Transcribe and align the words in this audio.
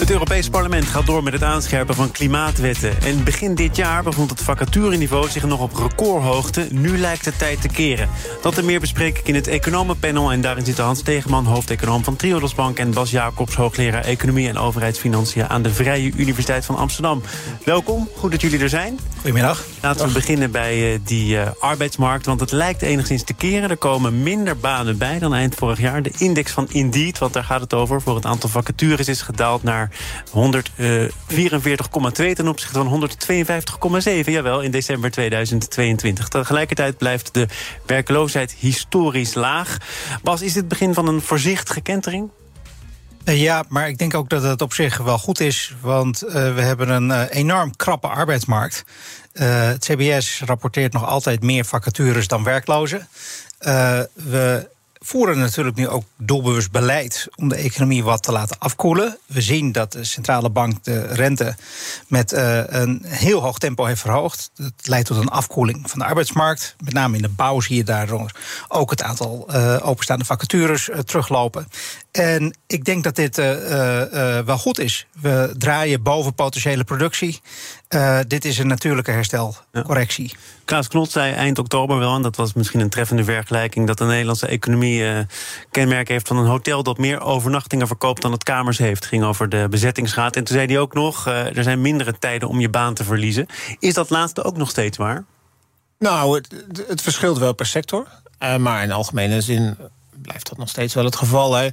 Het 0.00 0.10
Europees 0.10 0.48
Parlement 0.48 0.84
gaat 0.84 1.06
door 1.06 1.22
met 1.22 1.32
het 1.32 1.42
aanscherpen 1.42 1.94
van 1.94 2.10
klimaatwetten. 2.10 3.02
En 3.02 3.24
begin 3.24 3.54
dit 3.54 3.76
jaar 3.76 4.02
bevond 4.02 4.30
het 4.30 4.42
vacatureniveau 4.42 5.28
zich 5.28 5.44
nog 5.44 5.60
op 5.60 5.74
recordhoogte. 5.74 6.66
Nu 6.70 6.98
lijkt 6.98 7.24
het 7.24 7.38
tijd 7.38 7.60
te 7.60 7.68
keren. 7.68 8.08
Dat 8.42 8.58
en 8.58 8.64
meer 8.64 8.80
bespreek 8.80 9.18
ik 9.18 9.28
in 9.28 9.34
het 9.34 9.46
Economenpanel. 9.46 10.32
En 10.32 10.40
daarin 10.40 10.64
zitten 10.64 10.84
Hans 10.84 11.02
Tegeman, 11.02 11.44
hoofdeconoom 11.44 12.04
van 12.04 12.16
Triodos 12.16 12.54
Bank... 12.54 12.78
en 12.78 12.90
Bas 12.90 13.10
Jacobs, 13.10 13.54
hoogleraar 13.54 14.04
Economie 14.04 14.48
en 14.48 14.58
Overheidsfinanciën... 14.58 15.48
aan 15.48 15.62
de 15.62 15.70
Vrije 15.70 16.12
Universiteit 16.16 16.64
van 16.64 16.76
Amsterdam. 16.76 17.22
Welkom, 17.64 18.08
goed 18.16 18.30
dat 18.30 18.40
jullie 18.40 18.58
er 18.58 18.68
zijn. 18.68 18.98
Goedemiddag. 19.14 19.64
Laten 19.82 20.06
we 20.06 20.12
beginnen 20.12 20.50
bij 20.50 20.92
uh, 20.92 20.98
die 21.04 21.34
uh, 21.34 21.42
arbeidsmarkt, 21.58 22.26
want 22.26 22.40
het 22.40 22.52
lijkt 22.52 22.82
enigszins 22.82 23.24
te 23.24 23.34
keren. 23.34 23.70
Er 23.70 23.76
komen 23.76 24.22
minder 24.22 24.56
banen 24.56 24.98
bij 24.98 25.18
dan 25.18 25.34
eind 25.34 25.54
vorig 25.54 25.78
jaar. 25.78 26.02
De 26.02 26.12
index 26.18 26.52
van 26.52 26.68
Indeed, 26.70 27.18
want 27.18 27.32
daar 27.32 27.44
gaat 27.44 27.60
het 27.60 27.74
over... 27.74 28.02
voor 28.02 28.14
het 28.14 28.26
aantal 28.26 28.48
vacatures 28.48 29.08
is 29.08 29.22
gedaald 29.22 29.62
naar 29.62 29.89
144,2 29.90 29.96
ten 32.32 32.48
opzichte 32.48 32.74
van 32.74 33.14
152,7. 34.02 34.08
Jawel, 34.24 34.60
in 34.60 34.70
december 34.70 35.10
2022. 35.10 36.28
Tegelijkertijd 36.28 36.96
blijft 36.96 37.34
de 37.34 37.46
werkloosheid 37.86 38.54
historisch 38.58 39.34
laag. 39.34 39.76
Bas, 40.22 40.42
is 40.42 40.52
dit 40.52 40.56
het 40.56 40.68
begin 40.68 40.94
van 40.94 41.08
een 41.08 41.20
voorzichtige 41.20 41.80
kentering? 41.80 42.30
Ja, 43.24 43.64
maar 43.68 43.88
ik 43.88 43.98
denk 43.98 44.14
ook 44.14 44.28
dat 44.28 44.42
het 44.42 44.62
op 44.62 44.72
zich 44.72 44.98
wel 44.98 45.18
goed 45.18 45.40
is. 45.40 45.74
Want 45.80 46.24
uh, 46.24 46.32
we 46.32 46.60
hebben 46.60 46.88
een 46.88 47.28
enorm 47.28 47.76
krappe 47.76 48.06
arbeidsmarkt. 48.06 48.84
Het 49.32 49.84
CBS 49.84 50.42
rapporteert 50.44 50.92
nog 50.92 51.06
altijd 51.06 51.42
meer 51.42 51.64
vacatures 51.64 52.28
dan 52.28 52.44
werklozen. 52.44 53.08
we 54.12 54.68
voeren 55.04 55.38
natuurlijk 55.38 55.76
nu 55.76 55.88
ook 55.88 56.04
doelbewust 56.16 56.70
beleid 56.70 57.28
om 57.34 57.48
de 57.48 57.56
economie 57.56 58.04
wat 58.04 58.22
te 58.22 58.32
laten 58.32 58.58
afkoelen. 58.58 59.18
We 59.26 59.40
zien 59.40 59.72
dat 59.72 59.92
de 59.92 60.04
centrale 60.04 60.50
bank 60.50 60.84
de 60.84 61.00
rente 61.00 61.56
met 62.06 62.32
uh, 62.32 62.62
een 62.66 63.02
heel 63.06 63.40
hoog 63.40 63.58
tempo 63.58 63.84
heeft 63.84 64.00
verhoogd. 64.00 64.50
Dat 64.54 64.72
leidt 64.82 65.06
tot 65.06 65.16
een 65.16 65.28
afkoeling 65.28 65.90
van 65.90 65.98
de 65.98 66.04
arbeidsmarkt. 66.04 66.76
Met 66.84 66.92
name 66.92 67.16
in 67.16 67.22
de 67.22 67.28
bouw 67.28 67.60
zie 67.60 67.76
je 67.76 67.84
daardoor 67.84 68.30
ook 68.68 68.90
het 68.90 69.02
aantal 69.02 69.46
uh, 69.50 69.76
openstaande 69.82 70.24
vacatures 70.24 70.88
uh, 70.88 70.98
teruglopen. 70.98 71.68
En 72.12 72.56
ik 72.66 72.84
denk 72.84 73.04
dat 73.04 73.16
dit 73.16 73.36
wel 74.44 74.58
goed 74.58 74.78
is. 74.78 75.06
We 75.20 75.54
draaien 75.58 76.02
boven 76.02 76.34
potentiële 76.34 76.84
productie. 76.84 77.40
dit 78.26 78.44
is 78.44 78.58
een 78.58 78.66
natuurlijke 78.66 79.10
herstelcorrectie. 79.10 80.28
Ja. 80.32 80.38
Klaas 80.70 80.88
Knot 80.88 81.10
zei 81.10 81.32
eind 81.32 81.58
oktober 81.58 81.98
wel, 81.98 82.14
en 82.14 82.22
dat 82.22 82.36
was 82.36 82.52
misschien 82.52 82.80
een 82.80 82.88
treffende 82.88 83.24
vergelijking, 83.24 83.86
dat 83.86 83.98
de 83.98 84.04
Nederlandse 84.04 84.46
economie 84.46 85.00
uh, 85.00 85.18
kenmerk 85.70 86.08
heeft 86.08 86.28
van 86.28 86.36
een 86.36 86.46
hotel 86.46 86.82
dat 86.82 86.98
meer 86.98 87.20
overnachtingen 87.20 87.86
verkoopt 87.86 88.22
dan 88.22 88.32
het 88.32 88.42
kamers 88.42 88.78
heeft. 88.78 89.00
Het 89.00 89.08
ging 89.08 89.24
over 89.24 89.48
de 89.48 89.66
bezettingsgraad. 89.70 90.36
En 90.36 90.44
toen 90.44 90.56
zei 90.56 90.68
hij 90.68 90.78
ook 90.78 90.94
nog: 90.94 91.28
uh, 91.28 91.56
er 91.56 91.62
zijn 91.62 91.80
mindere 91.80 92.18
tijden 92.18 92.48
om 92.48 92.60
je 92.60 92.68
baan 92.68 92.94
te 92.94 93.04
verliezen. 93.04 93.46
Is 93.78 93.94
dat 93.94 94.10
laatste 94.10 94.44
ook 94.44 94.56
nog 94.56 94.70
steeds 94.70 94.96
waar? 94.96 95.24
Nou, 95.98 96.36
het, 96.36 96.64
het 96.88 97.02
verschilt 97.02 97.38
wel 97.38 97.52
per 97.52 97.66
sector. 97.66 98.06
Uh, 98.42 98.56
maar 98.56 98.82
in 98.82 98.92
algemene 98.92 99.40
zin 99.40 99.76
blijft 100.22 100.48
dat 100.48 100.58
nog 100.58 100.68
steeds 100.68 100.94
wel 100.94 101.04
het 101.04 101.16
geval. 101.16 101.54
Hè. 101.54 101.68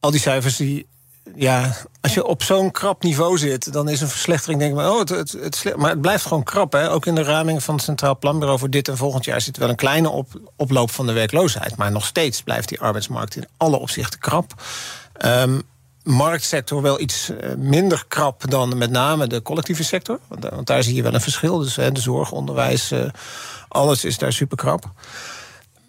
Al 0.00 0.10
die 0.10 0.20
cijfers 0.20 0.56
die 0.56 0.86
ja, 1.34 1.76
als 2.00 2.14
je 2.14 2.26
op 2.26 2.42
zo'n 2.42 2.70
krap 2.70 3.02
niveau 3.02 3.38
zit, 3.38 3.72
dan 3.72 3.88
is 3.88 4.00
een 4.00 4.08
verslechtering, 4.08 4.58
denk 4.58 4.70
ik, 4.70 4.76
maar, 4.76 4.90
oh, 4.90 4.98
het, 4.98 5.08
het, 5.08 5.32
het, 5.32 5.76
maar 5.76 5.90
het 5.90 6.00
blijft 6.00 6.26
gewoon 6.26 6.42
krap. 6.42 6.72
Hè? 6.72 6.90
Ook 6.90 7.06
in 7.06 7.14
de 7.14 7.22
raming 7.22 7.62
van 7.62 7.74
het 7.74 7.84
Centraal 7.84 8.18
Planbureau 8.18 8.58
voor 8.58 8.70
dit 8.70 8.88
en 8.88 8.96
volgend 8.96 9.24
jaar 9.24 9.40
zit 9.40 9.56
wel 9.56 9.68
een 9.68 9.76
kleine 9.76 10.08
op, 10.08 10.40
oploop 10.56 10.90
van 10.90 11.06
de 11.06 11.12
werkloosheid. 11.12 11.76
Maar 11.76 11.92
nog 11.92 12.06
steeds 12.06 12.42
blijft 12.42 12.68
die 12.68 12.80
arbeidsmarkt 12.80 13.36
in 13.36 13.48
alle 13.56 13.76
opzichten 13.76 14.20
krap. 14.20 14.62
Um, 15.24 15.62
marktsector 16.02 16.82
wel 16.82 17.00
iets 17.00 17.32
minder 17.56 18.04
krap 18.08 18.50
dan 18.50 18.78
met 18.78 18.90
name 18.90 19.26
de 19.26 19.42
collectieve 19.42 19.84
sector. 19.84 20.18
Want, 20.28 20.44
want 20.44 20.66
daar 20.66 20.82
zie 20.82 20.94
je 20.94 21.02
wel 21.02 21.14
een 21.14 21.20
verschil. 21.20 21.58
Dus 21.58 21.76
hè, 21.76 21.92
de 21.92 22.00
zorg, 22.00 22.32
onderwijs, 22.32 22.92
uh, 22.92 23.04
alles 23.68 24.04
is 24.04 24.18
daar 24.18 24.32
super 24.32 24.56
krap. 24.56 24.92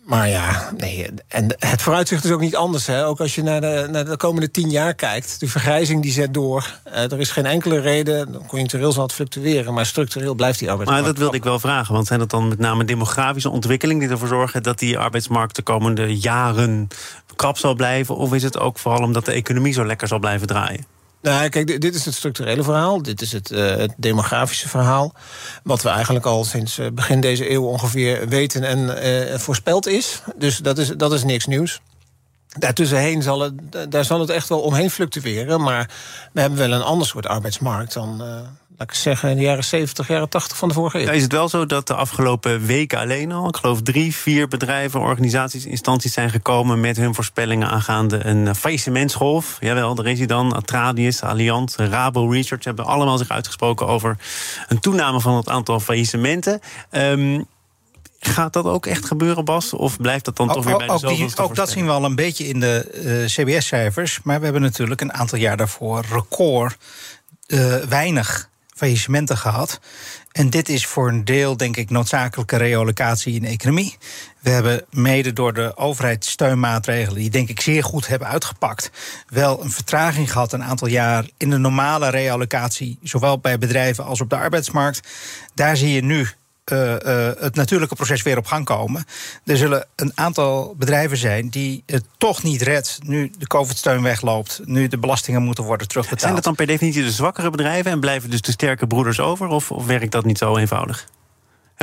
Maar 0.04 0.30
ja, 0.30 0.72
nee, 0.78 1.08
en 1.28 1.56
het 1.60 1.82
vooruitzicht 1.82 2.24
is 2.24 2.32
ook 2.32 2.40
niet 2.40 2.56
anders. 2.56 2.88
Hè. 2.88 3.06
Ook 3.06 3.20
als 3.20 3.36
je 3.36 3.44
naar 3.44 3.62
de, 3.62 3.88
naar 3.92 4.06
de 4.06 4.18
komende 4.18 4.52
tien 4.52 4.70
jaar 4.70 4.94
kijkt. 4.94 5.40
De 5.40 5.48
vergrijzing 5.48 6.02
die 6.02 6.12
zet 6.12 6.34
door. 6.34 6.80
Uh, 6.88 7.12
er 7.12 7.20
is 7.20 7.32
geen 7.32 7.46
enkele 7.46 7.80
reden. 7.80 8.42
Conjunctureel 8.48 8.92
zal 8.92 9.04
het 9.04 9.14
fluctueren. 9.14 9.74
Maar 9.74 9.86
structureel 9.86 10.34
blijft 10.34 10.60
die 10.60 10.70
arbeidsmarkt. 10.70 11.06
Maar 11.06 11.14
dat 11.14 11.22
wilde 11.22 11.38
ik 11.38 11.44
wel 11.44 11.60
vragen. 11.60 11.94
Want 11.94 12.08
zijn 12.08 12.20
dat 12.20 12.30
dan 12.30 12.48
met 12.48 12.60
name 12.60 12.86
demografische 12.86 13.50
ontwikkelingen... 13.50 14.02
die 14.02 14.12
ervoor 14.12 14.28
zorgen 14.28 14.64
dat 14.64 14.80
die 14.80 14.98
arbeidsmarkt 14.98 15.56
de 15.56 15.62
komende 15.62 16.18
jaren 16.18 16.88
krap 17.36 17.58
zal 17.58 17.76
blijven? 17.76 18.16
Of 18.16 18.34
is 18.34 18.44
het 18.44 18.60
ook 18.60 18.80
vooral 18.80 19.04
omdat 19.04 19.26
de 19.26 19.32
economie 19.32 19.74
zo 19.74 19.86
lekker 19.86 20.08
zal 20.08 20.20
blijven 20.20 20.48
draaien? 20.48 20.86
Nou, 21.22 21.50
kijk, 21.50 21.82
dit 21.82 21.96
is 21.96 22.06
het 22.06 22.14
structurele 22.14 22.64
verhaal. 22.64 23.02
Dit 23.02 23.22
is 23.22 23.32
het, 23.32 23.50
het, 23.50 23.94
demografische 23.98 24.70
verhaal. 24.70 25.14
Wat 25.64 25.82
we 25.82 25.90
eigenlijk 25.90 26.26
al 26.26 26.44
sinds 26.44 26.80
begin 26.94 27.22
deze 27.22 27.52
eeuw 27.52 27.64
ongeveer 27.64 28.28
weten 28.28 28.64
en 28.64 28.80
uh, 28.80 29.38
voorspeld 29.38 29.88
is. 29.88 30.22
Dus 30.36 30.58
dat 30.58 30.78
is, 30.78 30.88
dat 30.88 31.14
is 31.14 31.24
niks 31.24 31.46
nieuws. 31.46 31.82
Daartussenheen 32.60 33.22
zal 33.22 33.40
het, 33.40 33.54
daar 33.92 34.06
zal 34.06 34.20
het 34.20 34.30
echt 34.30 34.50
wel 34.50 34.60
omheen 34.60 34.92
fluctueren. 34.92 35.62
Maar 35.62 35.90
we 36.32 36.42
hebben 36.42 36.60
wel 36.60 36.72
een 36.72 36.82
ander 36.82 37.08
soort 37.08 37.28
arbeidsmarkt 37.28 37.94
dan, 37.94 38.22
laat 38.82 38.90
ik 38.90 38.96
zeggen, 38.96 39.30
in 39.30 39.36
de 39.36 39.42
jaren 39.44 39.64
70, 39.64 40.08
jaren 40.08 40.30
80 40.30 40.58
van 40.58 40.68
de 40.68 40.74
vorige 40.74 41.00
eeuw. 41.00 41.06
Ja, 41.06 41.12
is 41.12 41.22
het 41.22 41.32
wel 41.32 41.50
zo 41.50 41.66
dat 41.66 41.88
de 41.88 41.94
afgelopen 41.94 42.66
weken 42.66 43.00
alleen 43.00 43.32
al, 43.32 43.48
ik 43.48 43.56
geloof 43.56 43.82
drie, 43.82 44.16
vier 44.16 44.48
bedrijven, 44.48 45.00
organisaties, 45.00 45.66
instanties 45.66 46.14
zijn 46.14 46.30
gekomen 46.30 46.80
met 46.80 46.98
hun 46.98 47.16
voorspellingen 47.16 47.70
aangaande 47.70 48.26
een 48.26 48.56
faillissementsgolf? 48.56 49.58
Jawel, 49.60 49.98
er 49.98 50.08
is 50.08 50.18
hij 50.18 50.28
dan. 50.28 50.56
Atradius, 50.56 51.22
Allianz, 51.22 51.76
Rabo 51.76 52.30
Research 52.30 52.64
hebben 52.64 52.86
allemaal 52.86 53.18
zich 53.18 53.30
uitgesproken 53.30 53.88
over 53.88 54.18
een 54.68 54.80
toename 54.80 55.20
van 55.20 55.36
het 55.36 55.50
aantal 55.50 55.80
faillissementen. 55.80 56.60
Um, 56.92 57.46
Gaat 58.20 58.54
dat 58.54 58.66
ook 58.66 58.86
echt 58.86 59.06
gebeuren, 59.06 59.46
Bas? 59.46 59.74
Of 59.74 59.98
blijft 59.98 60.26
dat 60.26 60.36
dan 60.36 60.50
ook, 60.50 60.56
toch 60.56 60.66
weer 60.66 60.78
bij 60.78 60.88
de 60.88 60.94
ook, 60.94 61.08
die, 61.08 61.38
ook 61.38 61.56
dat 61.56 61.70
zien 61.70 61.86
we 61.86 61.92
al 61.92 62.06
een 62.06 62.16
beetje 62.16 62.48
in 62.48 62.60
de 62.60 63.02
uh, 63.04 63.26
CBS-cijfers. 63.26 64.20
Maar 64.24 64.38
we 64.38 64.44
hebben 64.44 64.62
natuurlijk 64.62 65.02
een 65.02 65.14
aantal 65.14 65.38
jaar 65.38 65.58
daarvoor 65.58 66.04
record 66.12 66.78
uh, 67.48 67.76
weinig 67.76 68.50
faillissementen 68.82 69.38
gehad. 69.38 69.80
En 70.32 70.50
dit 70.50 70.70
is 70.70 70.86
voor 70.86 71.08
een 71.08 71.26
deel, 71.26 71.58
denk 71.58 71.78
ik, 71.78 71.90
noodzakelijke 71.90 72.58
reolocatie 72.58 73.34
in 73.34 73.42
de 73.42 73.48
economie. 73.48 73.98
We 74.40 74.50
hebben 74.50 74.86
mede 74.90 75.34
door 75.34 75.54
de 75.54 75.78
overheidssteunmaatregelen, 75.78 77.20
die 77.20 77.30
denk 77.30 77.50
ik 77.50 77.62
zeer 77.62 77.84
goed 77.84 78.08
hebben 78.08 78.28
uitgepakt, 78.28 78.92
wel 79.28 79.64
een 79.64 79.72
vertraging 79.72 80.32
gehad 80.32 80.54
een 80.54 80.64
aantal 80.64 80.88
jaar 80.88 81.30
in 81.38 81.50
de 81.50 81.58
normale 81.58 82.10
realocatie, 82.10 83.00
zowel 83.04 83.40
bij 83.40 83.58
bedrijven 83.58 84.06
als 84.06 84.22
op 84.22 84.30
de 84.30 84.38
arbeidsmarkt. 84.38 85.08
Daar 85.54 85.78
zie 85.78 85.92
je 85.92 86.04
nu 86.04 86.28
uh, 86.72 86.90
uh, 86.90 87.30
het 87.40 87.56
natuurlijke 87.56 87.96
proces 87.96 88.22
weer 88.22 88.38
op 88.38 88.46
gang 88.46 88.66
komen. 88.66 89.06
Er 89.46 89.58
zullen 89.58 89.86
een 89.96 90.12
aantal 90.16 90.76
bedrijven 90.78 91.18
zijn 91.18 91.50
die 91.50 91.84
het 91.86 92.04
toch 92.18 92.44
niet 92.44 92.62
redt 92.62 93.00
nu 93.04 93.32
de 93.38 93.48
COVID-steun 93.48 94.02
wegloopt, 94.02 94.62
nu 94.66 94.88
de 94.88 94.98
belastingen 94.98 95.42
moeten 95.42 95.64
worden 95.64 95.88
terugbetaald. 95.88 96.22
Zijn 96.22 96.36
dat 96.36 96.44
dan 96.44 96.56
per 96.56 96.66
definitie 96.66 97.04
de 97.04 97.12
zwakkere 97.12 97.50
bedrijven 97.50 97.92
en 97.92 98.00
blijven 98.00 98.30
dus 98.30 98.42
de 98.42 98.52
sterke 98.52 98.88
broeders 98.88 99.20
over? 99.20 99.48
Of, 99.48 99.72
of 99.72 99.86
werkt 99.86 100.12
dat 100.12 100.26
niet 100.26 100.38
zo 100.38 100.58
eenvoudig? 100.58 101.08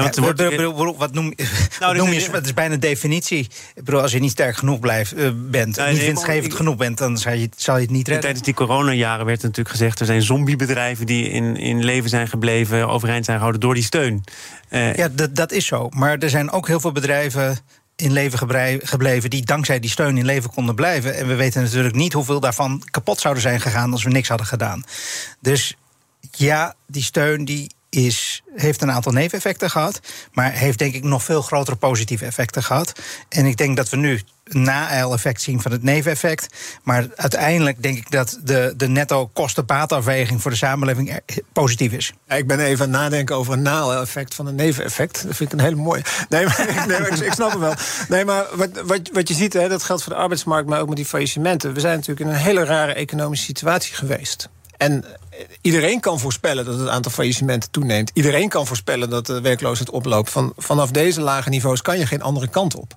Ja, 0.02 0.72
wat, 0.96 1.12
noem, 1.12 1.32
nou, 1.80 1.96
noem 1.96 2.12
je? 2.12 2.28
Het 2.30 2.44
is 2.44 2.54
bijna 2.54 2.76
definitie. 2.76 3.48
Ik 3.74 3.84
bedoel, 3.84 4.00
als 4.00 4.12
je 4.12 4.18
niet 4.18 4.30
sterk 4.30 4.56
genoeg 4.56 4.80
blijft, 4.80 5.16
uh, 5.16 5.30
bent, 5.34 5.76
nee, 5.76 5.92
niet 5.92 6.04
winstgevend 6.04 6.54
genoeg 6.54 6.76
bent, 6.76 6.98
dan 6.98 7.18
zal 7.18 7.32
je, 7.32 7.48
zal 7.56 7.74
je 7.74 7.82
het 7.82 7.90
niet 7.90 8.06
redden. 8.06 8.24
Tijdens 8.24 8.44
die 8.44 8.54
coronajaren 8.54 9.26
werd 9.26 9.42
natuurlijk 9.42 9.68
gezegd: 9.68 10.00
er 10.00 10.06
zijn 10.06 10.22
zombiebedrijven 10.22 11.06
die 11.06 11.30
in, 11.30 11.56
in 11.56 11.84
leven 11.84 12.10
zijn 12.10 12.28
gebleven, 12.28 12.88
overeind 12.88 13.24
zijn 13.24 13.36
gehouden 13.36 13.60
door 13.60 13.74
die 13.74 13.82
steun. 13.82 14.24
Uh, 14.70 14.94
ja, 14.94 15.08
dat, 15.08 15.34
dat 15.34 15.52
is 15.52 15.66
zo. 15.66 15.88
Maar 15.88 16.18
er 16.18 16.30
zijn 16.30 16.50
ook 16.50 16.66
heel 16.66 16.80
veel 16.80 16.92
bedrijven 16.92 17.58
in 17.96 18.12
leven 18.12 18.38
gebleven 18.82 19.30
die 19.30 19.44
dankzij 19.44 19.80
die 19.80 19.90
steun 19.90 20.18
in 20.18 20.24
leven 20.24 20.50
konden 20.50 20.74
blijven. 20.74 21.14
En 21.14 21.26
we 21.26 21.34
weten 21.34 21.62
natuurlijk 21.62 21.94
niet 21.94 22.12
hoeveel 22.12 22.40
daarvan 22.40 22.82
kapot 22.90 23.20
zouden 23.20 23.42
zijn 23.42 23.60
gegaan 23.60 23.92
als 23.92 24.02
we 24.02 24.10
niks 24.10 24.28
hadden 24.28 24.46
gedaan. 24.46 24.84
Dus 25.40 25.76
ja, 26.30 26.74
die 26.86 27.02
steun 27.02 27.44
die 27.44 27.70
is, 27.90 28.42
heeft 28.54 28.82
een 28.82 28.92
aantal 28.92 29.12
neveneffecten 29.12 29.70
gehad. 29.70 30.00
Maar 30.32 30.52
heeft 30.52 30.78
denk 30.78 30.94
ik 30.94 31.04
nog 31.04 31.24
veel 31.24 31.42
grotere 31.42 31.76
positieve 31.76 32.24
effecten 32.24 32.62
gehad. 32.62 32.92
En 33.28 33.46
ik 33.46 33.56
denk 33.56 33.76
dat 33.76 33.88
we 33.88 33.96
nu 33.96 34.20
na-effect 34.44 35.42
zien 35.42 35.62
van 35.62 35.72
het 35.72 35.82
neveneffect. 35.82 36.46
Maar 36.82 37.06
uiteindelijk 37.14 37.82
denk 37.82 37.96
ik 37.96 38.10
dat 38.10 38.38
de, 38.44 38.74
de 38.76 38.88
netto 38.88 39.26
kosten-baatafweging 39.26 40.42
voor 40.42 40.50
de 40.50 40.56
samenleving 40.56 41.20
positief 41.52 41.92
is. 41.92 42.12
Ik 42.28 42.46
ben 42.46 42.60
even 42.60 42.80
het 42.80 42.90
nadenken 42.90 43.36
over 43.36 43.52
een 43.52 43.62
na-effect 43.62 44.34
van 44.34 44.46
een 44.46 44.54
neveneffect. 44.54 45.26
Dat 45.26 45.36
vind 45.36 45.52
ik 45.52 45.58
een 45.58 45.64
hele 45.64 45.76
mooie. 45.76 46.02
Nee, 46.28 46.44
maar, 46.44 46.66
maar 46.88 47.22
ik, 47.22 47.32
snap 47.32 47.50
het 47.50 47.60
wel. 47.60 47.74
Nee, 48.08 48.24
maar 48.24 48.46
wat, 48.54 48.70
wat, 48.84 49.10
wat 49.12 49.28
je 49.28 49.34
ziet, 49.34 49.52
hè, 49.52 49.68
dat 49.68 49.82
geldt 49.82 50.02
voor 50.02 50.12
de 50.12 50.18
arbeidsmarkt, 50.18 50.68
maar 50.68 50.80
ook 50.80 50.88
met 50.88 50.96
die 50.96 51.06
faillissementen. 51.06 51.74
We 51.74 51.80
zijn 51.80 51.94
natuurlijk 51.94 52.20
in 52.20 52.34
een 52.34 52.42
hele 52.42 52.64
rare 52.64 52.92
economische 52.92 53.44
situatie 53.44 53.94
geweest. 53.94 54.48
En 54.78 55.04
iedereen 55.60 56.00
kan 56.00 56.18
voorspellen 56.18 56.64
dat 56.64 56.78
het 56.78 56.88
aantal 56.88 57.12
faillissementen 57.12 57.70
toeneemt. 57.70 58.10
Iedereen 58.14 58.48
kan 58.48 58.66
voorspellen 58.66 59.10
dat 59.10 59.26
de 59.26 59.40
werkloosheid 59.40 59.90
oploopt. 59.90 60.30
Van, 60.30 60.52
vanaf 60.56 60.90
deze 60.90 61.20
lage 61.20 61.48
niveaus 61.48 61.82
kan 61.82 61.98
je 61.98 62.06
geen 62.06 62.22
andere 62.22 62.48
kant 62.48 62.74
op. 62.74 62.94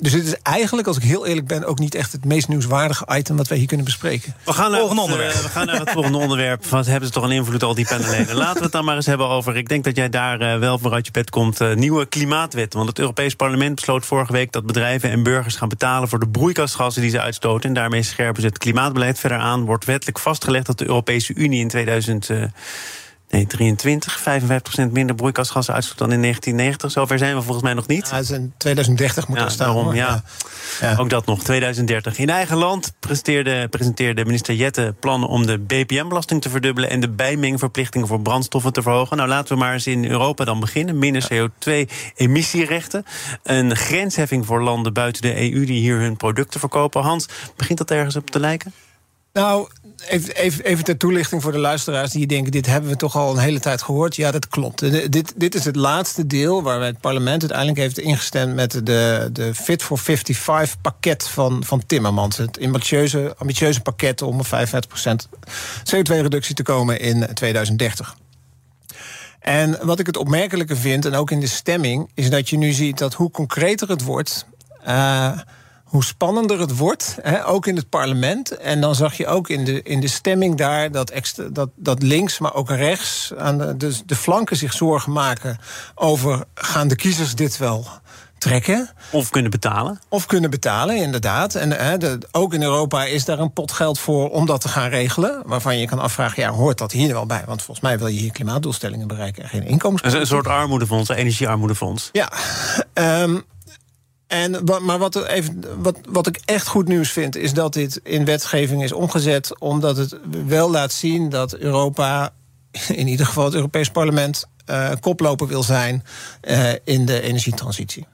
Dus 0.00 0.12
het 0.12 0.26
is 0.26 0.34
eigenlijk, 0.42 0.88
als 0.88 0.96
ik 0.96 1.02
heel 1.02 1.26
eerlijk 1.26 1.46
ben, 1.46 1.64
ook 1.64 1.78
niet 1.78 1.94
echt 1.94 2.12
het 2.12 2.24
meest 2.24 2.48
nieuwswaardige 2.48 3.06
item 3.08 3.36
wat 3.36 3.48
wij 3.48 3.58
hier 3.58 3.66
kunnen 3.66 3.86
bespreken. 3.86 4.34
We 4.44 4.52
gaan 4.52 4.70
naar, 4.70 4.80
het, 4.80 4.98
onderwerp. 4.98 5.34
Uh, 5.34 5.40
we 5.40 5.48
gaan 5.48 5.66
naar 5.66 5.80
het 5.80 5.90
volgende 5.90 6.18
onderwerp. 6.18 6.66
Wat 6.66 6.86
hebben 6.86 7.06
ze 7.06 7.14
toch 7.14 7.24
een 7.24 7.30
invloed, 7.30 7.62
al 7.62 7.74
die 7.74 7.86
panelen? 7.86 8.36
Laten 8.36 8.56
we 8.56 8.62
het 8.62 8.72
dan 8.72 8.84
maar 8.84 8.96
eens 8.96 9.06
hebben 9.06 9.26
over. 9.26 9.56
Ik 9.56 9.68
denk 9.68 9.84
dat 9.84 9.96
jij 9.96 10.08
daar 10.08 10.40
uh, 10.40 10.58
wel 10.58 10.78
voor 10.78 10.92
uit 10.92 11.06
je 11.06 11.12
bed 11.12 11.30
komt. 11.30 11.60
Uh, 11.60 11.74
nieuwe 11.74 12.06
klimaatwet. 12.06 12.74
Want 12.74 12.88
het 12.88 12.98
Europees 12.98 13.34
Parlement 13.34 13.74
besloot 13.74 14.06
vorige 14.06 14.32
week 14.32 14.52
dat 14.52 14.66
bedrijven 14.66 15.10
en 15.10 15.22
burgers 15.22 15.56
gaan 15.56 15.68
betalen 15.68 16.08
voor 16.08 16.18
de 16.18 16.28
broeikasgassen 16.28 17.02
die 17.02 17.10
ze 17.10 17.20
uitstoten. 17.20 17.68
En 17.68 17.74
daarmee 17.74 18.02
scherpen 18.02 18.42
ze 18.42 18.48
het 18.48 18.58
klimaatbeleid 18.58 19.18
verder 19.18 19.38
aan. 19.38 19.64
Wordt 19.64 19.84
wettelijk 19.84 20.18
vastgelegd 20.18 20.66
dat 20.66 20.78
de 20.78 20.86
Europese 20.86 21.34
Unie 21.34 21.60
in 21.60 21.68
2000. 21.68 22.28
Nee, 23.30 23.46
23, 23.46 24.20
55% 24.20 24.22
minder 24.90 25.14
broeikasgassen 25.16 25.74
uitstoot 25.74 25.98
dan 25.98 26.12
in 26.12 26.20
1990. 26.20 26.90
Zover 26.90 27.18
zijn 27.18 27.34
we 27.36 27.42
volgens 27.42 27.64
mij 27.64 27.74
nog 27.74 27.86
niet. 27.86 28.08
Ja, 28.10 28.34
in 28.34 28.52
2030 28.56 29.28
moet 29.28 29.38
ja, 29.38 29.48
staan. 29.48 29.74
Daarom, 29.74 29.94
ja. 29.94 30.22
ja. 30.80 30.96
Ook 30.96 31.10
dat 31.10 31.26
nog, 31.26 31.42
2030. 31.42 32.18
In 32.18 32.30
eigen 32.30 32.56
land 32.56 32.92
presenteerde, 33.00 33.68
presenteerde 33.68 34.24
minister 34.24 34.54
Jette 34.54 34.94
plannen 35.00 35.28
om 35.28 35.46
de 35.46 35.58
BPM-belasting 35.58 36.42
te 36.42 36.50
verdubbelen 36.50 36.90
en 36.90 37.00
de 37.00 37.08
bijmengverplichtingen 37.08 38.06
voor 38.06 38.20
brandstoffen 38.20 38.72
te 38.72 38.82
verhogen. 38.82 39.16
Nou, 39.16 39.28
laten 39.28 39.54
we 39.54 39.58
maar 39.58 39.72
eens 39.72 39.86
in 39.86 40.10
Europa 40.10 40.44
dan 40.44 40.60
beginnen. 40.60 40.98
Minder 40.98 41.28
CO2-emissierechten. 41.32 43.04
Een 43.42 43.76
grensheffing 43.76 44.46
voor 44.46 44.62
landen 44.62 44.92
buiten 44.92 45.22
de 45.22 45.52
EU 45.52 45.64
die 45.64 45.80
hier 45.80 45.98
hun 45.98 46.16
producten 46.16 46.60
verkopen. 46.60 47.02
Hans, 47.02 47.28
begint 47.56 47.78
dat 47.78 47.90
ergens 47.90 48.16
op 48.16 48.30
te 48.30 48.40
lijken? 48.40 48.72
Nou, 49.32 49.68
even, 50.08 50.34
even, 50.34 50.64
even 50.64 50.84
ter 50.84 50.96
toelichting 50.96 51.42
voor 51.42 51.52
de 51.52 51.58
luisteraars 51.58 52.10
die 52.10 52.26
denken: 52.26 52.52
dit 52.52 52.66
hebben 52.66 52.90
we 52.90 52.96
toch 52.96 53.16
al 53.16 53.32
een 53.32 53.42
hele 53.42 53.60
tijd 53.60 53.82
gehoord. 53.82 54.16
Ja, 54.16 54.30
dat 54.30 54.48
klopt. 54.48 55.10
Dit, 55.12 55.32
dit 55.36 55.54
is 55.54 55.64
het 55.64 55.76
laatste 55.76 56.26
deel 56.26 56.62
waar 56.62 56.80
het 56.80 57.00
parlement 57.00 57.40
uiteindelijk 57.40 57.78
heeft 57.78 57.98
ingestemd 57.98 58.54
met 58.54 58.86
de, 58.86 59.28
de 59.32 59.54
Fit 59.54 59.82
for 59.82 59.98
55 59.98 60.80
pakket 60.80 61.28
van, 61.28 61.64
van 61.64 61.86
Timmermans. 61.86 62.36
Het 62.36 62.60
ambitieuze, 62.60 63.34
ambitieuze 63.38 63.80
pakket 63.80 64.22
om 64.22 64.40
55% 64.44 64.48
CO2-reductie 65.94 66.54
te 66.54 66.62
komen 66.62 67.00
in 67.00 67.26
2030. 67.34 68.16
En 69.40 69.78
wat 69.82 69.98
ik 69.98 70.06
het 70.06 70.16
opmerkelijke 70.16 70.76
vind, 70.76 71.04
en 71.04 71.14
ook 71.14 71.30
in 71.30 71.40
de 71.40 71.46
stemming, 71.46 72.10
is 72.14 72.30
dat 72.30 72.48
je 72.48 72.56
nu 72.56 72.72
ziet 72.72 72.98
dat 72.98 73.14
hoe 73.14 73.30
concreter 73.30 73.88
het 73.88 74.02
wordt. 74.02 74.46
Uh, 74.88 75.38
hoe 75.90 76.04
spannender 76.04 76.60
het 76.60 76.76
wordt, 76.76 77.16
hè, 77.22 77.46
ook 77.46 77.66
in 77.66 77.76
het 77.76 77.88
parlement. 77.88 78.56
En 78.56 78.80
dan 78.80 78.94
zag 78.94 79.14
je 79.14 79.26
ook 79.26 79.48
in 79.48 79.64
de, 79.64 79.82
in 79.82 80.00
de 80.00 80.08
stemming 80.08 80.56
daar 80.56 80.92
dat, 80.92 81.10
extra, 81.10 81.48
dat, 81.48 81.68
dat 81.76 82.02
links, 82.02 82.38
maar 82.38 82.54
ook 82.54 82.70
rechts, 82.70 83.32
aan 83.36 83.58
de, 83.58 83.76
de, 83.76 83.96
de 84.06 84.16
flanken 84.16 84.56
zich 84.56 84.72
zorgen 84.72 85.12
maken 85.12 85.58
over 85.94 86.44
gaan 86.54 86.88
de 86.88 86.96
kiezers 86.96 87.34
dit 87.34 87.58
wel 87.58 87.86
trekken. 88.38 88.90
Of 89.10 89.30
kunnen 89.30 89.50
betalen. 89.50 90.00
Of 90.08 90.26
kunnen 90.26 90.50
betalen, 90.50 90.96
inderdaad. 90.96 91.54
En 91.54 91.70
hè, 91.70 91.98
de, 91.98 92.18
ook 92.32 92.54
in 92.54 92.62
Europa 92.62 93.04
is 93.04 93.24
daar 93.24 93.38
een 93.38 93.52
pot 93.52 93.72
geld 93.72 93.98
voor 93.98 94.30
om 94.30 94.46
dat 94.46 94.60
te 94.60 94.68
gaan 94.68 94.88
regelen. 94.88 95.42
Waarvan 95.46 95.78
je 95.78 95.86
kan 95.86 95.98
afvragen, 95.98 96.42
ja, 96.42 96.50
hoort 96.50 96.78
dat 96.78 96.92
hier 96.92 97.12
wel 97.12 97.26
bij? 97.26 97.42
Want 97.46 97.62
volgens 97.62 97.86
mij 97.86 97.98
wil 97.98 98.06
je 98.06 98.20
hier 98.20 98.32
klimaatdoelstellingen 98.32 99.06
bereiken 99.06 99.42
en 99.42 99.48
geen 99.48 99.64
inkomens. 99.64 100.02
Een 100.02 100.26
soort 100.26 100.46
armoedefonds, 100.46 101.08
energiearmoedefonds. 101.08 102.08
Ja, 102.12 102.32
um, 102.94 103.44
en, 104.30 104.64
maar 104.82 104.98
wat, 104.98 105.24
even, 105.26 105.64
wat, 105.82 105.98
wat 106.08 106.26
ik 106.26 106.40
echt 106.44 106.66
goed 106.66 106.88
nieuws 106.88 107.10
vind, 107.10 107.36
is 107.36 107.52
dat 107.52 107.72
dit 107.72 108.00
in 108.02 108.24
wetgeving 108.24 108.82
is 108.82 108.92
omgezet, 108.92 109.58
omdat 109.58 109.96
het 109.96 110.16
wel 110.46 110.70
laat 110.70 110.92
zien 110.92 111.28
dat 111.28 111.56
Europa, 111.56 112.32
in 112.88 113.08
ieder 113.08 113.26
geval 113.26 113.44
het 113.44 113.54
Europees 113.54 113.90
Parlement, 113.90 114.46
uh, 114.70 114.90
koploper 115.00 115.46
wil 115.46 115.62
zijn 115.62 116.04
uh, 116.42 116.72
in 116.84 117.06
de 117.06 117.20
energietransitie. 117.20 118.06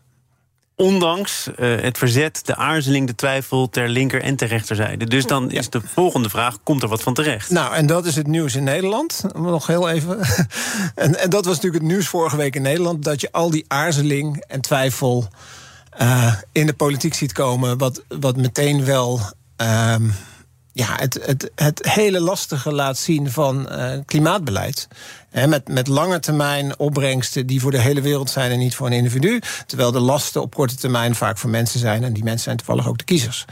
Ondanks 0.74 1.48
uh, 1.58 1.80
het 1.80 1.98
verzet, 1.98 2.40
de 2.44 2.56
aarzeling, 2.56 3.06
de 3.06 3.14
twijfel 3.14 3.68
ter 3.68 3.88
linker 3.88 4.22
en 4.22 4.36
ter 4.36 4.48
rechterzijde. 4.48 5.04
Dus 5.04 5.26
dan 5.26 5.50
is 5.50 5.70
de 5.70 5.80
volgende 5.84 6.28
vraag: 6.28 6.58
komt 6.62 6.82
er 6.82 6.88
wat 6.88 7.02
van 7.02 7.14
terecht? 7.14 7.50
Nou, 7.50 7.74
en 7.74 7.86
dat 7.86 8.06
is 8.06 8.16
het 8.16 8.26
nieuws 8.26 8.54
in 8.54 8.64
Nederland. 8.64 9.24
Nog 9.34 9.66
heel 9.66 9.88
even. 9.88 10.18
en, 10.94 11.20
en 11.20 11.30
dat 11.30 11.44
was 11.44 11.54
natuurlijk 11.54 11.82
het 11.82 11.92
nieuws 11.92 12.08
vorige 12.08 12.36
week 12.36 12.54
in 12.54 12.62
Nederland: 12.62 13.04
dat 13.04 13.20
je 13.20 13.32
al 13.32 13.50
die 13.50 13.64
aarzeling 13.68 14.44
en 14.46 14.60
twijfel 14.60 15.28
uh, 16.00 16.34
in 16.52 16.66
de 16.66 16.74
politiek 16.74 17.14
ziet 17.14 17.32
komen, 17.32 17.78
wat, 17.78 18.02
wat 18.08 18.36
meteen 18.36 18.84
wel. 18.84 19.20
Um, 19.56 20.14
ja, 20.72 20.96
het, 20.96 21.18
het, 21.22 21.50
het 21.54 21.90
hele 21.90 22.20
lastige 22.20 22.72
laat 22.72 22.98
zien 22.98 23.30
van 23.30 23.68
uh, 23.70 23.90
klimaatbeleid. 24.04 24.88
Met, 25.46 25.68
met 25.68 25.86
lange 25.86 26.20
termijn 26.20 26.78
opbrengsten 26.78 27.46
die 27.46 27.60
voor 27.60 27.70
de 27.70 27.80
hele 27.80 28.00
wereld 28.00 28.30
zijn 28.30 28.50
en 28.50 28.58
niet 28.58 28.74
voor 28.74 28.86
een 28.86 28.92
individu. 28.92 29.40
Terwijl 29.66 29.92
de 29.92 30.00
lasten 30.00 30.42
op 30.42 30.54
korte 30.54 30.74
termijn 30.74 31.14
vaak 31.14 31.38
voor 31.38 31.50
mensen 31.50 31.80
zijn. 31.80 32.04
En 32.04 32.12
die 32.12 32.24
mensen 32.24 32.44
zijn 32.44 32.56
toevallig 32.56 32.88
ook 32.88 32.98
de 32.98 33.04
kiezers. 33.04 33.44